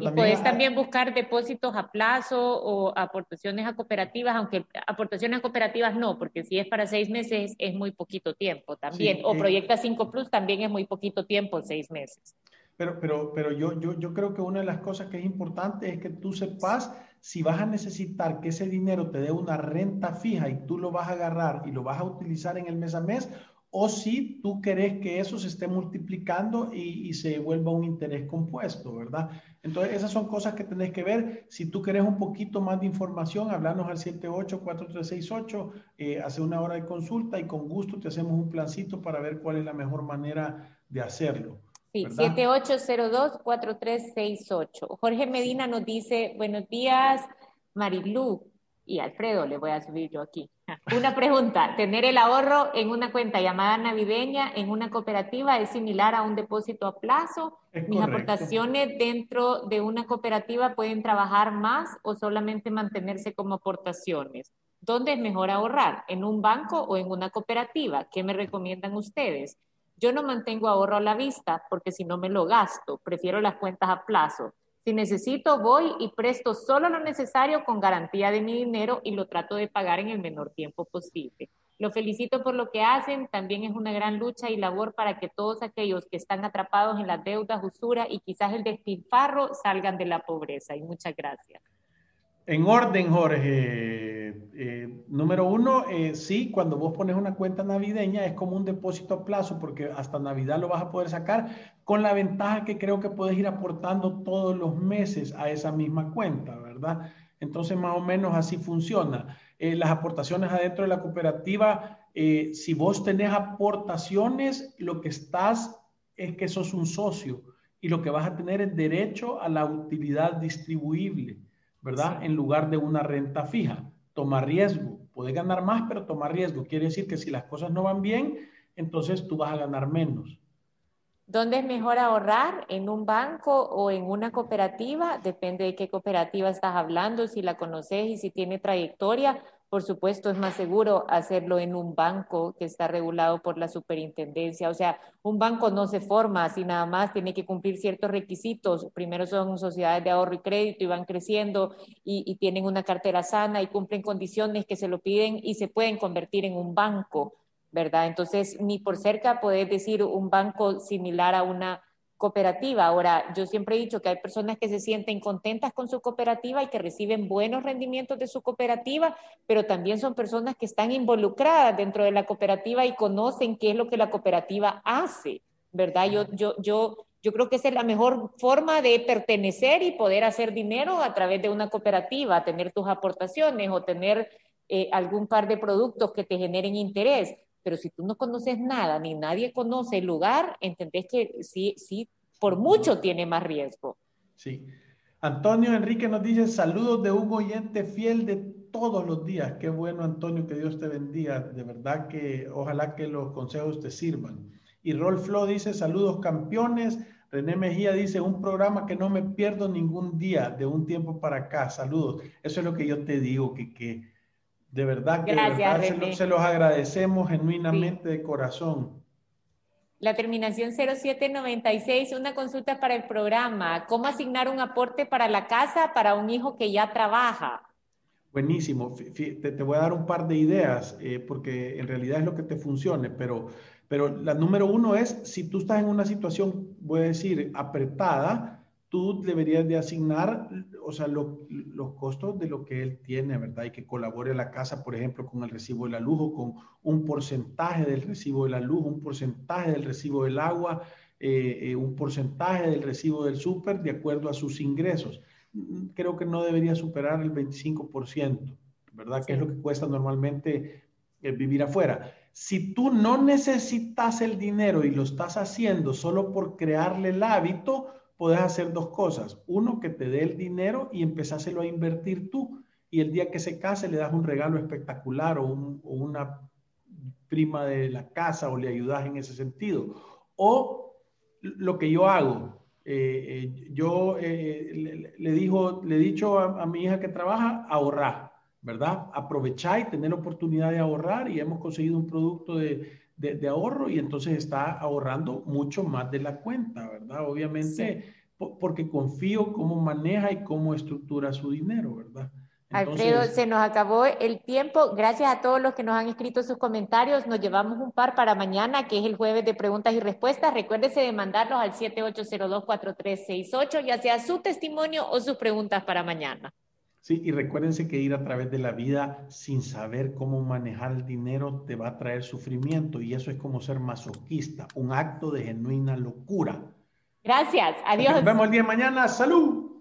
y, 0.00 0.08
puedes 0.10 0.40
también 0.44 0.76
buscar 0.76 1.12
depósitos 1.12 1.74
a 1.74 1.90
plazo 1.90 2.38
o 2.62 2.96
aportaciones 2.96 3.66
a 3.66 3.74
cooperativas, 3.74 4.36
aunque 4.36 4.64
aportaciones 4.86 5.40
a 5.40 5.42
cooperativas 5.42 5.96
no, 5.96 6.20
porque 6.20 6.44
si 6.44 6.56
es 6.56 6.68
para 6.68 6.86
seis 6.86 7.10
meses 7.10 7.56
es 7.58 7.74
muy 7.74 7.90
poquito 7.90 8.32
tiempo 8.34 8.76
también. 8.76 9.24
o 9.24 9.34
eh, 9.34 9.38
Proyecta 9.38 9.76
5 9.76 10.12
Plus 10.12 10.30
también 10.30 10.62
es 10.62 10.70
muy 10.70 10.84
poquito 10.84 11.26
tiempo, 11.26 11.60
seis 11.62 11.90
meses. 11.90 12.36
Pero, 12.76 13.00
pero, 13.00 13.32
pero 13.34 13.50
yo, 13.50 13.76
yo, 13.80 13.98
yo 13.98 14.14
creo 14.14 14.32
que 14.32 14.40
una 14.40 14.60
de 14.60 14.66
las 14.66 14.78
cosas 14.78 15.08
que 15.08 15.18
es 15.18 15.24
importante 15.24 15.88
es 15.88 15.98
que 15.98 16.10
tú 16.10 16.32
sepas 16.32 16.92
si 17.18 17.42
vas 17.42 17.60
a 17.60 17.66
necesitar 17.66 18.38
que 18.38 18.50
ese 18.50 18.68
dinero 18.68 19.10
te 19.10 19.18
dé 19.18 19.32
una 19.32 19.56
renta 19.56 20.14
fija 20.14 20.48
y 20.48 20.64
tú 20.64 20.78
lo 20.78 20.92
vas 20.92 21.08
a 21.08 21.12
agarrar 21.14 21.64
y 21.66 21.72
lo 21.72 21.82
vas 21.82 21.98
a 21.98 22.04
utilizar 22.04 22.56
en 22.56 22.68
el 22.68 22.76
mes 22.76 22.94
a 22.94 23.00
mes, 23.00 23.28
o 23.70 23.88
si 23.88 24.40
tú 24.40 24.60
querés 24.60 25.00
que 25.00 25.20
eso 25.20 25.38
se 25.38 25.46
esté 25.48 25.66
multiplicando 25.66 26.70
y, 26.72 27.08
y, 27.08 27.14
se 27.14 27.38
vuelva 27.38 27.72
un 27.72 27.84
interés 27.84 28.26
compuesto, 28.26 28.94
¿verdad? 28.94 29.30
Entonces, 29.62 29.94
esas 29.94 30.10
son 30.12 30.28
cosas 30.28 30.54
que 30.54 30.64
tenés 30.64 30.92
que 30.92 31.02
ver. 31.02 31.46
Si 31.48 31.70
tú 31.70 31.80
querés 31.82 32.02
un 32.02 32.18
poquito 32.18 32.60
más 32.60 32.78
de 32.80 32.86
información, 32.86 33.50
hablarnos 33.50 33.88
al 33.88 33.98
784368, 33.98 35.72
eh, 35.98 36.20
hace 36.20 36.40
una 36.40 36.60
hora 36.60 36.76
de 36.76 36.86
consulta 36.86 37.40
y 37.40 37.46
con 37.46 37.68
gusto 37.68 37.98
te 37.98 38.06
hacemos 38.08 38.32
un 38.32 38.48
plancito 38.48 39.02
para 39.02 39.20
ver 39.20 39.40
cuál 39.40 39.56
es 39.56 39.64
la 39.64 39.72
mejor 39.72 40.02
manera 40.02 40.78
de 40.88 41.00
hacerlo. 41.00 41.58
Sí, 41.92 42.04
7802-4368. 42.04 44.98
Jorge 45.00 45.26
Medina 45.26 45.66
nos 45.66 45.84
dice, 45.84 46.34
buenos 46.36 46.68
días, 46.68 47.22
Marilú 47.74 48.52
y 48.84 49.00
Alfredo, 49.00 49.46
le 49.46 49.58
voy 49.58 49.70
a 49.70 49.80
subir 49.80 50.10
yo 50.10 50.20
aquí. 50.20 50.48
Una 50.96 51.14
pregunta, 51.14 51.76
¿tener 51.76 52.04
el 52.04 52.18
ahorro 52.18 52.70
en 52.74 52.90
una 52.90 53.12
cuenta 53.12 53.40
llamada 53.40 53.78
navideña 53.78 54.50
en 54.52 54.68
una 54.68 54.90
cooperativa 54.90 55.58
es 55.58 55.70
similar 55.70 56.14
a 56.16 56.22
un 56.22 56.34
depósito 56.34 56.86
a 56.86 56.98
plazo? 56.98 57.58
¿Mis 57.72 58.00
aportaciones 58.00 58.98
dentro 58.98 59.60
de 59.66 59.80
una 59.80 60.06
cooperativa 60.06 60.74
pueden 60.74 61.02
trabajar 61.02 61.52
más 61.52 61.96
o 62.02 62.16
solamente 62.16 62.70
mantenerse 62.70 63.32
como 63.32 63.54
aportaciones? 63.54 64.52
¿Dónde 64.80 65.12
es 65.12 65.18
mejor 65.20 65.50
ahorrar? 65.50 66.04
¿En 66.08 66.24
un 66.24 66.42
banco 66.42 66.80
o 66.80 66.96
en 66.96 67.10
una 67.10 67.30
cooperativa? 67.30 68.08
¿Qué 68.10 68.24
me 68.24 68.32
recomiendan 68.32 68.94
ustedes? 68.94 69.58
Yo 69.96 70.12
no 70.12 70.24
mantengo 70.24 70.68
ahorro 70.68 70.96
a 70.96 71.00
la 71.00 71.14
vista 71.14 71.62
porque 71.70 71.92
si 71.92 72.04
no 72.04 72.18
me 72.18 72.28
lo 72.28 72.44
gasto, 72.44 72.98
prefiero 72.98 73.40
las 73.40 73.56
cuentas 73.56 73.88
a 73.88 74.04
plazo. 74.04 74.52
Si 74.86 74.92
necesito, 74.92 75.58
voy 75.58 75.90
y 75.98 76.10
presto 76.10 76.54
solo 76.54 76.88
lo 76.88 77.00
necesario 77.00 77.64
con 77.64 77.80
garantía 77.80 78.30
de 78.30 78.40
mi 78.40 78.54
dinero 78.54 79.00
y 79.02 79.16
lo 79.16 79.26
trato 79.26 79.56
de 79.56 79.66
pagar 79.66 79.98
en 79.98 80.10
el 80.10 80.20
menor 80.20 80.50
tiempo 80.50 80.84
posible. 80.84 81.50
Lo 81.76 81.90
felicito 81.90 82.44
por 82.44 82.54
lo 82.54 82.70
que 82.70 82.82
hacen, 82.82 83.26
también 83.26 83.64
es 83.64 83.74
una 83.74 83.92
gran 83.92 84.20
lucha 84.20 84.48
y 84.48 84.56
labor 84.56 84.94
para 84.94 85.18
que 85.18 85.28
todos 85.28 85.60
aquellos 85.60 86.06
que 86.06 86.16
están 86.16 86.44
atrapados 86.44 87.00
en 87.00 87.08
las 87.08 87.24
deudas, 87.24 87.64
usura 87.64 88.06
y 88.08 88.20
quizás 88.20 88.52
el 88.52 88.62
despilfarro 88.62 89.54
salgan 89.54 89.98
de 89.98 90.06
la 90.06 90.20
pobreza. 90.20 90.76
Y 90.76 90.82
muchas 90.82 91.16
gracias. 91.16 91.60
En 92.48 92.64
orden, 92.64 93.10
Jorge. 93.10 94.28
Eh, 94.58 95.04
número 95.08 95.46
uno, 95.46 95.84
eh, 95.90 96.14
sí, 96.14 96.52
cuando 96.52 96.76
vos 96.78 96.96
pones 96.96 97.16
una 97.16 97.34
cuenta 97.34 97.64
navideña 97.64 98.24
es 98.24 98.34
como 98.34 98.56
un 98.56 98.64
depósito 98.64 99.14
a 99.14 99.24
plazo 99.24 99.58
porque 99.58 99.86
hasta 99.86 100.20
Navidad 100.20 100.60
lo 100.60 100.68
vas 100.68 100.82
a 100.82 100.92
poder 100.92 101.10
sacar 101.10 101.74
con 101.82 102.02
la 102.02 102.14
ventaja 102.14 102.64
que 102.64 102.78
creo 102.78 103.00
que 103.00 103.10
puedes 103.10 103.36
ir 103.36 103.48
aportando 103.48 104.22
todos 104.22 104.56
los 104.56 104.76
meses 104.76 105.34
a 105.36 105.50
esa 105.50 105.72
misma 105.72 106.12
cuenta, 106.12 106.56
¿verdad? 106.58 107.12
Entonces, 107.40 107.76
más 107.76 107.96
o 107.96 108.00
menos 108.00 108.32
así 108.36 108.58
funciona. 108.58 109.36
Eh, 109.58 109.74
las 109.74 109.90
aportaciones 109.90 110.52
adentro 110.52 110.84
de 110.84 110.88
la 110.88 111.02
cooperativa, 111.02 111.98
si 112.14 112.74
vos 112.74 113.02
tenés 113.02 113.32
aportaciones, 113.32 114.74
lo 114.78 115.00
que 115.00 115.08
estás 115.08 115.76
es 116.14 116.36
que 116.36 116.46
sos 116.46 116.72
un 116.74 116.86
socio 116.86 117.42
y 117.80 117.88
lo 117.88 118.02
que 118.02 118.10
vas 118.10 118.26
a 118.26 118.36
tener 118.36 118.60
es 118.60 118.76
derecho 118.76 119.42
a 119.42 119.48
la 119.48 119.64
utilidad 119.66 120.36
distribuible. 120.36 121.45
¿Verdad? 121.86 122.24
En 122.24 122.34
lugar 122.34 122.68
de 122.68 122.76
una 122.76 123.04
renta 123.04 123.44
fija. 123.44 123.84
Toma 124.12 124.40
riesgo. 124.40 124.98
Puede 125.14 125.32
ganar 125.32 125.62
más, 125.62 125.84
pero 125.88 126.04
toma 126.04 126.28
riesgo. 126.28 126.66
Quiere 126.66 126.86
decir 126.86 127.06
que 127.06 127.16
si 127.16 127.30
las 127.30 127.44
cosas 127.44 127.70
no 127.70 127.84
van 127.84 128.02
bien, 128.02 128.50
entonces 128.74 129.28
tú 129.28 129.36
vas 129.36 129.52
a 129.52 129.56
ganar 129.56 129.86
menos. 129.86 130.36
¿Dónde 131.28 131.60
es 131.60 131.64
mejor 131.64 131.98
ahorrar? 131.98 132.66
¿En 132.68 132.88
un 132.88 133.06
banco 133.06 133.62
o 133.62 133.92
en 133.92 134.02
una 134.02 134.32
cooperativa? 134.32 135.18
Depende 135.18 135.64
de 135.64 135.76
qué 135.76 135.88
cooperativa 135.88 136.48
estás 136.48 136.74
hablando, 136.74 137.28
si 137.28 137.40
la 137.40 137.56
conoces 137.56 138.06
y 138.08 138.16
si 138.16 138.30
tiene 138.30 138.58
trayectoria 138.58 139.40
por 139.68 139.82
supuesto, 139.82 140.30
es 140.30 140.38
más 140.38 140.54
seguro 140.54 141.04
hacerlo 141.08 141.58
en 141.58 141.74
un 141.74 141.94
banco 141.94 142.54
que 142.58 142.64
está 142.64 142.86
regulado 142.86 143.42
por 143.42 143.58
la 143.58 143.66
superintendencia. 143.66 144.70
O 144.70 144.74
sea, 144.74 145.00
un 145.22 145.38
banco 145.38 145.70
no 145.70 145.88
se 145.88 146.00
forma 146.00 146.44
así 146.44 146.64
nada 146.64 146.86
más, 146.86 147.12
tiene 147.12 147.34
que 147.34 147.44
cumplir 147.44 147.76
ciertos 147.76 148.10
requisitos. 148.10 148.86
Primero 148.94 149.26
son 149.26 149.58
sociedades 149.58 150.04
de 150.04 150.10
ahorro 150.10 150.34
y 150.34 150.38
crédito 150.38 150.84
y 150.84 150.86
van 150.86 151.04
creciendo 151.04 151.74
y, 152.04 152.36
tienen 152.36 152.64
una 152.66 152.82
cartera 152.84 153.22
sana 153.22 153.62
y 153.62 153.66
cumplen 153.66 154.02
condiciones 154.02 154.66
que 154.66 154.76
se 154.76 154.88
lo 154.88 155.00
piden 155.00 155.40
y 155.42 155.54
se 155.54 155.68
pueden 155.68 155.96
convertir 155.96 156.44
en 156.44 156.56
un 156.56 156.74
banco, 156.74 157.34
¿verdad? 157.72 158.06
Entonces, 158.06 158.60
ni 158.60 158.78
por 158.78 158.96
cerca 158.96 159.40
podés 159.40 159.68
decir 159.68 160.02
un 160.02 160.30
banco 160.30 160.80
similar 160.80 161.34
a 161.34 161.42
una 161.42 161.82
cooperativa. 162.16 162.86
Ahora, 162.86 163.32
yo 163.34 163.46
siempre 163.46 163.76
he 163.76 163.78
dicho 163.78 164.00
que 164.00 164.08
hay 164.08 164.16
personas 164.16 164.58
que 164.58 164.68
se 164.68 164.80
sienten 164.80 165.20
contentas 165.20 165.72
con 165.72 165.88
su 165.88 166.00
cooperativa 166.00 166.62
y 166.62 166.68
que 166.68 166.78
reciben 166.78 167.28
buenos 167.28 167.62
rendimientos 167.62 168.18
de 168.18 168.26
su 168.26 168.42
cooperativa, 168.42 169.16
pero 169.46 169.64
también 169.64 170.00
son 170.00 170.14
personas 170.14 170.56
que 170.56 170.66
están 170.66 170.92
involucradas 170.92 171.76
dentro 171.76 172.04
de 172.04 172.12
la 172.12 172.24
cooperativa 172.24 172.86
y 172.86 172.94
conocen 172.94 173.56
qué 173.56 173.70
es 173.70 173.76
lo 173.76 173.88
que 173.88 173.96
la 173.96 174.10
cooperativa 174.10 174.80
hace, 174.84 175.42
¿verdad? 175.72 176.10
Yo, 176.10 176.26
yo, 176.32 176.54
yo, 176.58 176.96
yo 177.22 177.32
creo 177.32 177.48
que 177.48 177.56
esa 177.56 177.68
es 177.68 177.74
la 177.74 177.84
mejor 177.84 178.32
forma 178.38 178.80
de 178.82 178.98
pertenecer 179.00 179.82
y 179.82 179.92
poder 179.92 180.24
hacer 180.24 180.52
dinero 180.52 181.02
a 181.02 181.12
través 181.14 181.42
de 181.42 181.50
una 181.50 181.68
cooperativa, 181.68 182.44
tener 182.44 182.72
tus 182.72 182.88
aportaciones 182.88 183.70
o 183.70 183.82
tener 183.82 184.30
eh, 184.68 184.88
algún 184.92 185.26
par 185.26 185.46
de 185.48 185.58
productos 185.58 186.12
que 186.12 186.24
te 186.24 186.38
generen 186.38 186.74
interés 186.76 187.36
pero 187.66 187.76
si 187.76 187.90
tú 187.90 188.06
no 188.06 188.14
conoces 188.14 188.60
nada, 188.60 188.96
ni 189.00 189.14
nadie 189.14 189.52
conoce 189.52 189.98
el 189.98 190.06
lugar, 190.06 190.56
entendés 190.60 191.06
que 191.10 191.38
sí, 191.40 191.74
sí, 191.76 192.08
por 192.38 192.56
mucho 192.56 193.00
tiene 193.00 193.26
más 193.26 193.42
riesgo. 193.42 193.96
Sí. 194.36 194.64
Antonio 195.20 195.74
Enrique 195.74 196.06
nos 196.06 196.22
dice 196.22 196.46
saludos 196.46 197.02
de 197.02 197.10
un 197.10 197.32
oyente 197.32 197.82
fiel 197.82 198.24
de 198.24 198.36
todos 198.70 199.04
los 199.04 199.26
días. 199.26 199.54
Qué 199.58 199.68
bueno, 199.68 200.04
Antonio, 200.04 200.46
que 200.46 200.54
Dios 200.54 200.78
te 200.78 200.86
bendiga. 200.86 201.40
De 201.40 201.64
verdad 201.64 202.06
que 202.06 202.48
ojalá 202.54 202.94
que 202.94 203.08
los 203.08 203.32
consejos 203.32 203.80
te 203.80 203.90
sirvan. 203.90 204.48
Y 204.84 204.92
Rolf 204.92 205.26
Flo 205.26 205.44
dice 205.44 205.74
saludos 205.74 206.20
campeones. 206.20 207.00
René 207.32 207.56
Mejía 207.56 207.90
dice 207.90 208.20
un 208.20 208.40
programa 208.40 208.86
que 208.86 208.94
no 208.94 209.10
me 209.10 209.24
pierdo 209.24 209.68
ningún 209.68 210.20
día 210.20 210.50
de 210.50 210.66
un 210.66 210.86
tiempo 210.86 211.18
para 211.18 211.38
acá. 211.38 211.68
Saludos. 211.68 212.22
Eso 212.44 212.60
es 212.60 212.64
lo 212.64 212.74
que 212.74 212.86
yo 212.86 213.04
te 213.04 213.18
digo, 213.18 213.54
que, 213.54 213.74
que 213.74 214.15
de 214.70 214.84
verdad 214.84 215.24
que 215.24 216.14
se, 216.14 216.26
los 216.26 216.40
agradecemos 216.40 217.28
genuinamente 217.28 218.08
de 218.08 218.22
corazón. 218.22 219.02
La 219.98 220.14
terminación 220.14 220.72
0796, 220.72 222.12
una 222.12 222.34
consulta 222.34 222.78
para 222.78 222.94
el 222.94 223.04
programa. 223.04 223.86
¿Cómo 223.86 224.06
asignar 224.06 224.48
un 224.48 224.60
aporte 224.60 225.06
para 225.06 225.28
la 225.28 225.46
casa 225.46 225.92
para 225.94 226.14
un 226.14 226.28
hijo 226.28 226.58
que 226.58 226.70
ya 226.70 226.92
trabaja? 226.92 227.62
Buenísimo. 228.32 228.94
Te, 229.14 229.62
voy 229.62 229.78
a 229.78 229.80
dar 229.80 229.94
un 229.94 230.04
par 230.04 230.28
de 230.28 230.36
ideas 230.36 230.98
eh, 231.00 231.18
porque 231.18 231.80
en 231.80 231.88
realidad 231.88 232.18
es 232.18 232.26
lo 232.26 232.34
que 232.34 232.42
te 232.42 232.56
funcione, 232.56 233.08
pero, 233.08 233.46
pero 233.88 234.14
la 234.14 234.34
número 234.34 234.66
uno 234.66 234.94
es, 234.94 235.20
si 235.24 235.48
tú 235.48 235.60
estás 235.60 235.80
en 235.80 235.86
una 235.86 236.04
situación, 236.04 236.76
voy 236.80 237.00
a 237.00 237.04
decir, 237.04 237.50
apretada, 237.54 238.65
tú 238.88 239.22
deberías 239.22 239.66
de 239.66 239.76
asignar, 239.76 240.48
o 240.84 240.92
sea, 240.92 241.08
los 241.08 241.94
costos 241.94 242.38
de 242.38 242.46
lo 242.46 242.64
que 242.64 242.82
él 242.82 243.00
tiene, 243.02 243.36
¿verdad? 243.36 243.64
Y 243.64 243.70
que 243.70 243.84
colabore 243.84 244.34
la 244.34 244.50
casa, 244.50 244.84
por 244.84 244.94
ejemplo, 244.94 245.26
con 245.26 245.42
el 245.42 245.50
recibo 245.50 245.86
de 245.86 245.92
la 245.92 246.00
luz 246.00 246.18
o 246.20 246.32
con 246.32 246.54
un 246.82 247.04
porcentaje 247.04 247.84
del 247.84 248.02
recibo 248.02 248.44
de 248.44 248.50
la 248.50 248.60
luz, 248.60 248.84
un 248.84 249.00
porcentaje 249.00 249.72
del 249.72 249.84
recibo 249.84 250.24
del 250.24 250.38
agua, 250.38 250.82
eh, 251.18 251.70
eh, 251.70 251.76
un 251.76 251.96
porcentaje 251.96 252.70
del 252.70 252.82
recibo 252.82 253.24
del 253.24 253.36
súper 253.36 253.82
de 253.82 253.90
acuerdo 253.90 254.28
a 254.28 254.34
sus 254.34 254.60
ingresos. 254.60 255.20
Creo 255.94 256.16
que 256.16 256.26
no 256.26 256.44
debería 256.44 256.74
superar 256.74 257.22
el 257.22 257.32
25%, 257.32 258.56
¿verdad? 258.92 259.24
Que 259.24 259.32
es 259.32 259.38
lo 259.38 259.48
que 259.48 259.60
cuesta 259.60 259.86
normalmente 259.86 260.84
eh, 261.22 261.32
vivir 261.32 261.62
afuera. 261.62 262.12
Si 262.32 262.74
tú 262.74 262.92
no 262.92 263.22
necesitas 263.22 264.20
el 264.20 264.38
dinero 264.38 264.84
y 264.84 264.90
lo 264.90 265.02
estás 265.02 265.38
haciendo 265.38 265.94
solo 265.94 266.32
por 266.32 266.56
crearle 266.56 267.08
el 267.08 267.22
hábito, 267.22 267.88
puedes 268.16 268.40
hacer 268.40 268.72
dos 268.72 268.88
cosas. 268.88 269.42
Uno, 269.46 269.80
que 269.80 269.90
te 269.90 270.08
dé 270.08 270.22
el 270.22 270.36
dinero 270.36 270.90
y 270.92 271.02
empezáselo 271.02 271.60
a 271.60 271.66
invertir 271.66 272.30
tú. 272.30 272.62
Y 272.90 273.00
el 273.00 273.12
día 273.12 273.30
que 273.30 273.38
se 273.38 273.58
case 273.58 273.88
le 273.88 273.98
das 273.98 274.12
un 274.12 274.24
regalo 274.24 274.58
espectacular 274.58 275.38
o, 275.38 275.46
una 275.46 276.40
prima 277.28 277.64
de 277.66 277.90
la 277.90 278.08
casa 278.08 278.48
o 278.48 278.56
le 278.56 278.68
ayudas 278.68 279.06
en 279.06 279.16
ese 279.16 279.34
sentido. 279.34 279.94
O 280.36 280.94
lo 281.42 281.78
que 281.78 281.90
yo 281.90 282.08
hago, 282.08 282.56
eh, 282.84 283.24
eh, 283.28 283.68
yo 283.72 284.16
eh, 284.18 285.12
le, 285.18 285.32
dijo, 285.32 285.82
le 285.84 285.96
he 285.96 285.98
dicho 285.98 286.38
a, 286.38 286.64
mi 286.66 286.84
hija 286.84 287.00
que 287.00 287.08
trabaja, 287.08 287.66
ahorrar, 287.68 288.32
¿verdad? 288.62 289.06
Aprovechar 289.12 289.80
y 289.80 289.84
tener 289.84 290.10
la 290.10 290.16
oportunidad 290.16 290.70
de 290.70 290.78
ahorrar 290.78 291.28
y 291.28 291.40
hemos 291.40 291.58
conseguido 291.58 291.96
un 291.98 292.06
producto 292.06 292.56
de, 292.56 293.05
de, 293.16 293.48
ahorro 293.48 293.88
y 293.88 293.98
entonces 293.98 294.36
está 294.36 294.72
ahorrando 294.72 295.42
mucho 295.46 295.82
más 295.82 296.10
de 296.10 296.20
la 296.20 296.40
cuenta, 296.40 296.88
¿verdad? 296.88 297.28
Obviamente, 297.28 298.14
porque 298.36 298.88
confío 298.88 299.52
cómo 299.52 299.80
maneja 299.80 300.30
y 300.32 300.44
cómo 300.44 300.74
estructura 300.74 301.32
su 301.32 301.50
dinero, 301.50 301.96
¿verdad? 301.96 302.30
Alfredo, 302.70 303.22
se 303.24 303.46
nos 303.46 303.60
acabó 303.60 304.06
el 304.06 304.40
tiempo. 304.40 304.94
Gracias 304.96 305.32
a 305.32 305.40
todos 305.40 305.62
los 305.62 305.74
que 305.74 305.84
nos 305.84 305.94
han 305.94 306.08
escrito 306.08 306.42
sus 306.42 306.58
comentarios. 306.58 307.24
Nos 307.26 307.40
llevamos 307.40 307.78
un 307.78 307.92
par 307.92 308.16
para 308.16 308.34
mañana, 308.34 308.88
que 308.88 308.98
es 308.98 309.06
el 309.06 309.16
jueves 309.16 309.44
de 309.44 309.54
preguntas 309.54 309.94
y 309.94 310.00
respuestas. 310.00 310.52
Recuérdese 310.52 311.00
de 311.00 311.12
mandarlos 311.12 311.60
al 311.60 311.72
7802-4368, 311.72 313.84
ya 313.84 313.98
sea 313.98 314.18
su 314.18 314.40
testimonio 314.40 315.08
o 315.08 315.20
sus 315.20 315.36
preguntas 315.36 315.84
para 315.84 316.02
mañana. 316.02 316.52
Sí, 317.06 317.22
y 317.24 317.30
recuérdense 317.30 317.86
que 317.86 317.98
ir 317.98 318.12
a 318.14 318.24
través 318.24 318.50
de 318.50 318.58
la 318.58 318.72
vida 318.72 319.24
sin 319.28 319.62
saber 319.62 320.12
cómo 320.12 320.42
manejar 320.42 320.90
el 320.90 321.06
dinero 321.06 321.62
te 321.64 321.76
va 321.76 321.86
a 321.86 321.98
traer 321.98 322.24
sufrimiento 322.24 323.00
y 323.00 323.14
eso 323.14 323.30
es 323.30 323.36
como 323.36 323.60
ser 323.60 323.78
masoquista, 323.78 324.66
un 324.74 324.92
acto 324.92 325.30
de 325.30 325.44
genuina 325.44 325.96
locura. 325.96 326.64
Gracias, 327.22 327.76
adiós. 327.86 328.10
Nos 328.12 328.24
vemos 328.24 328.46
el 328.46 328.50
día 328.50 328.62
de 328.62 328.66
mañana, 328.66 329.06
salud. 329.06 329.75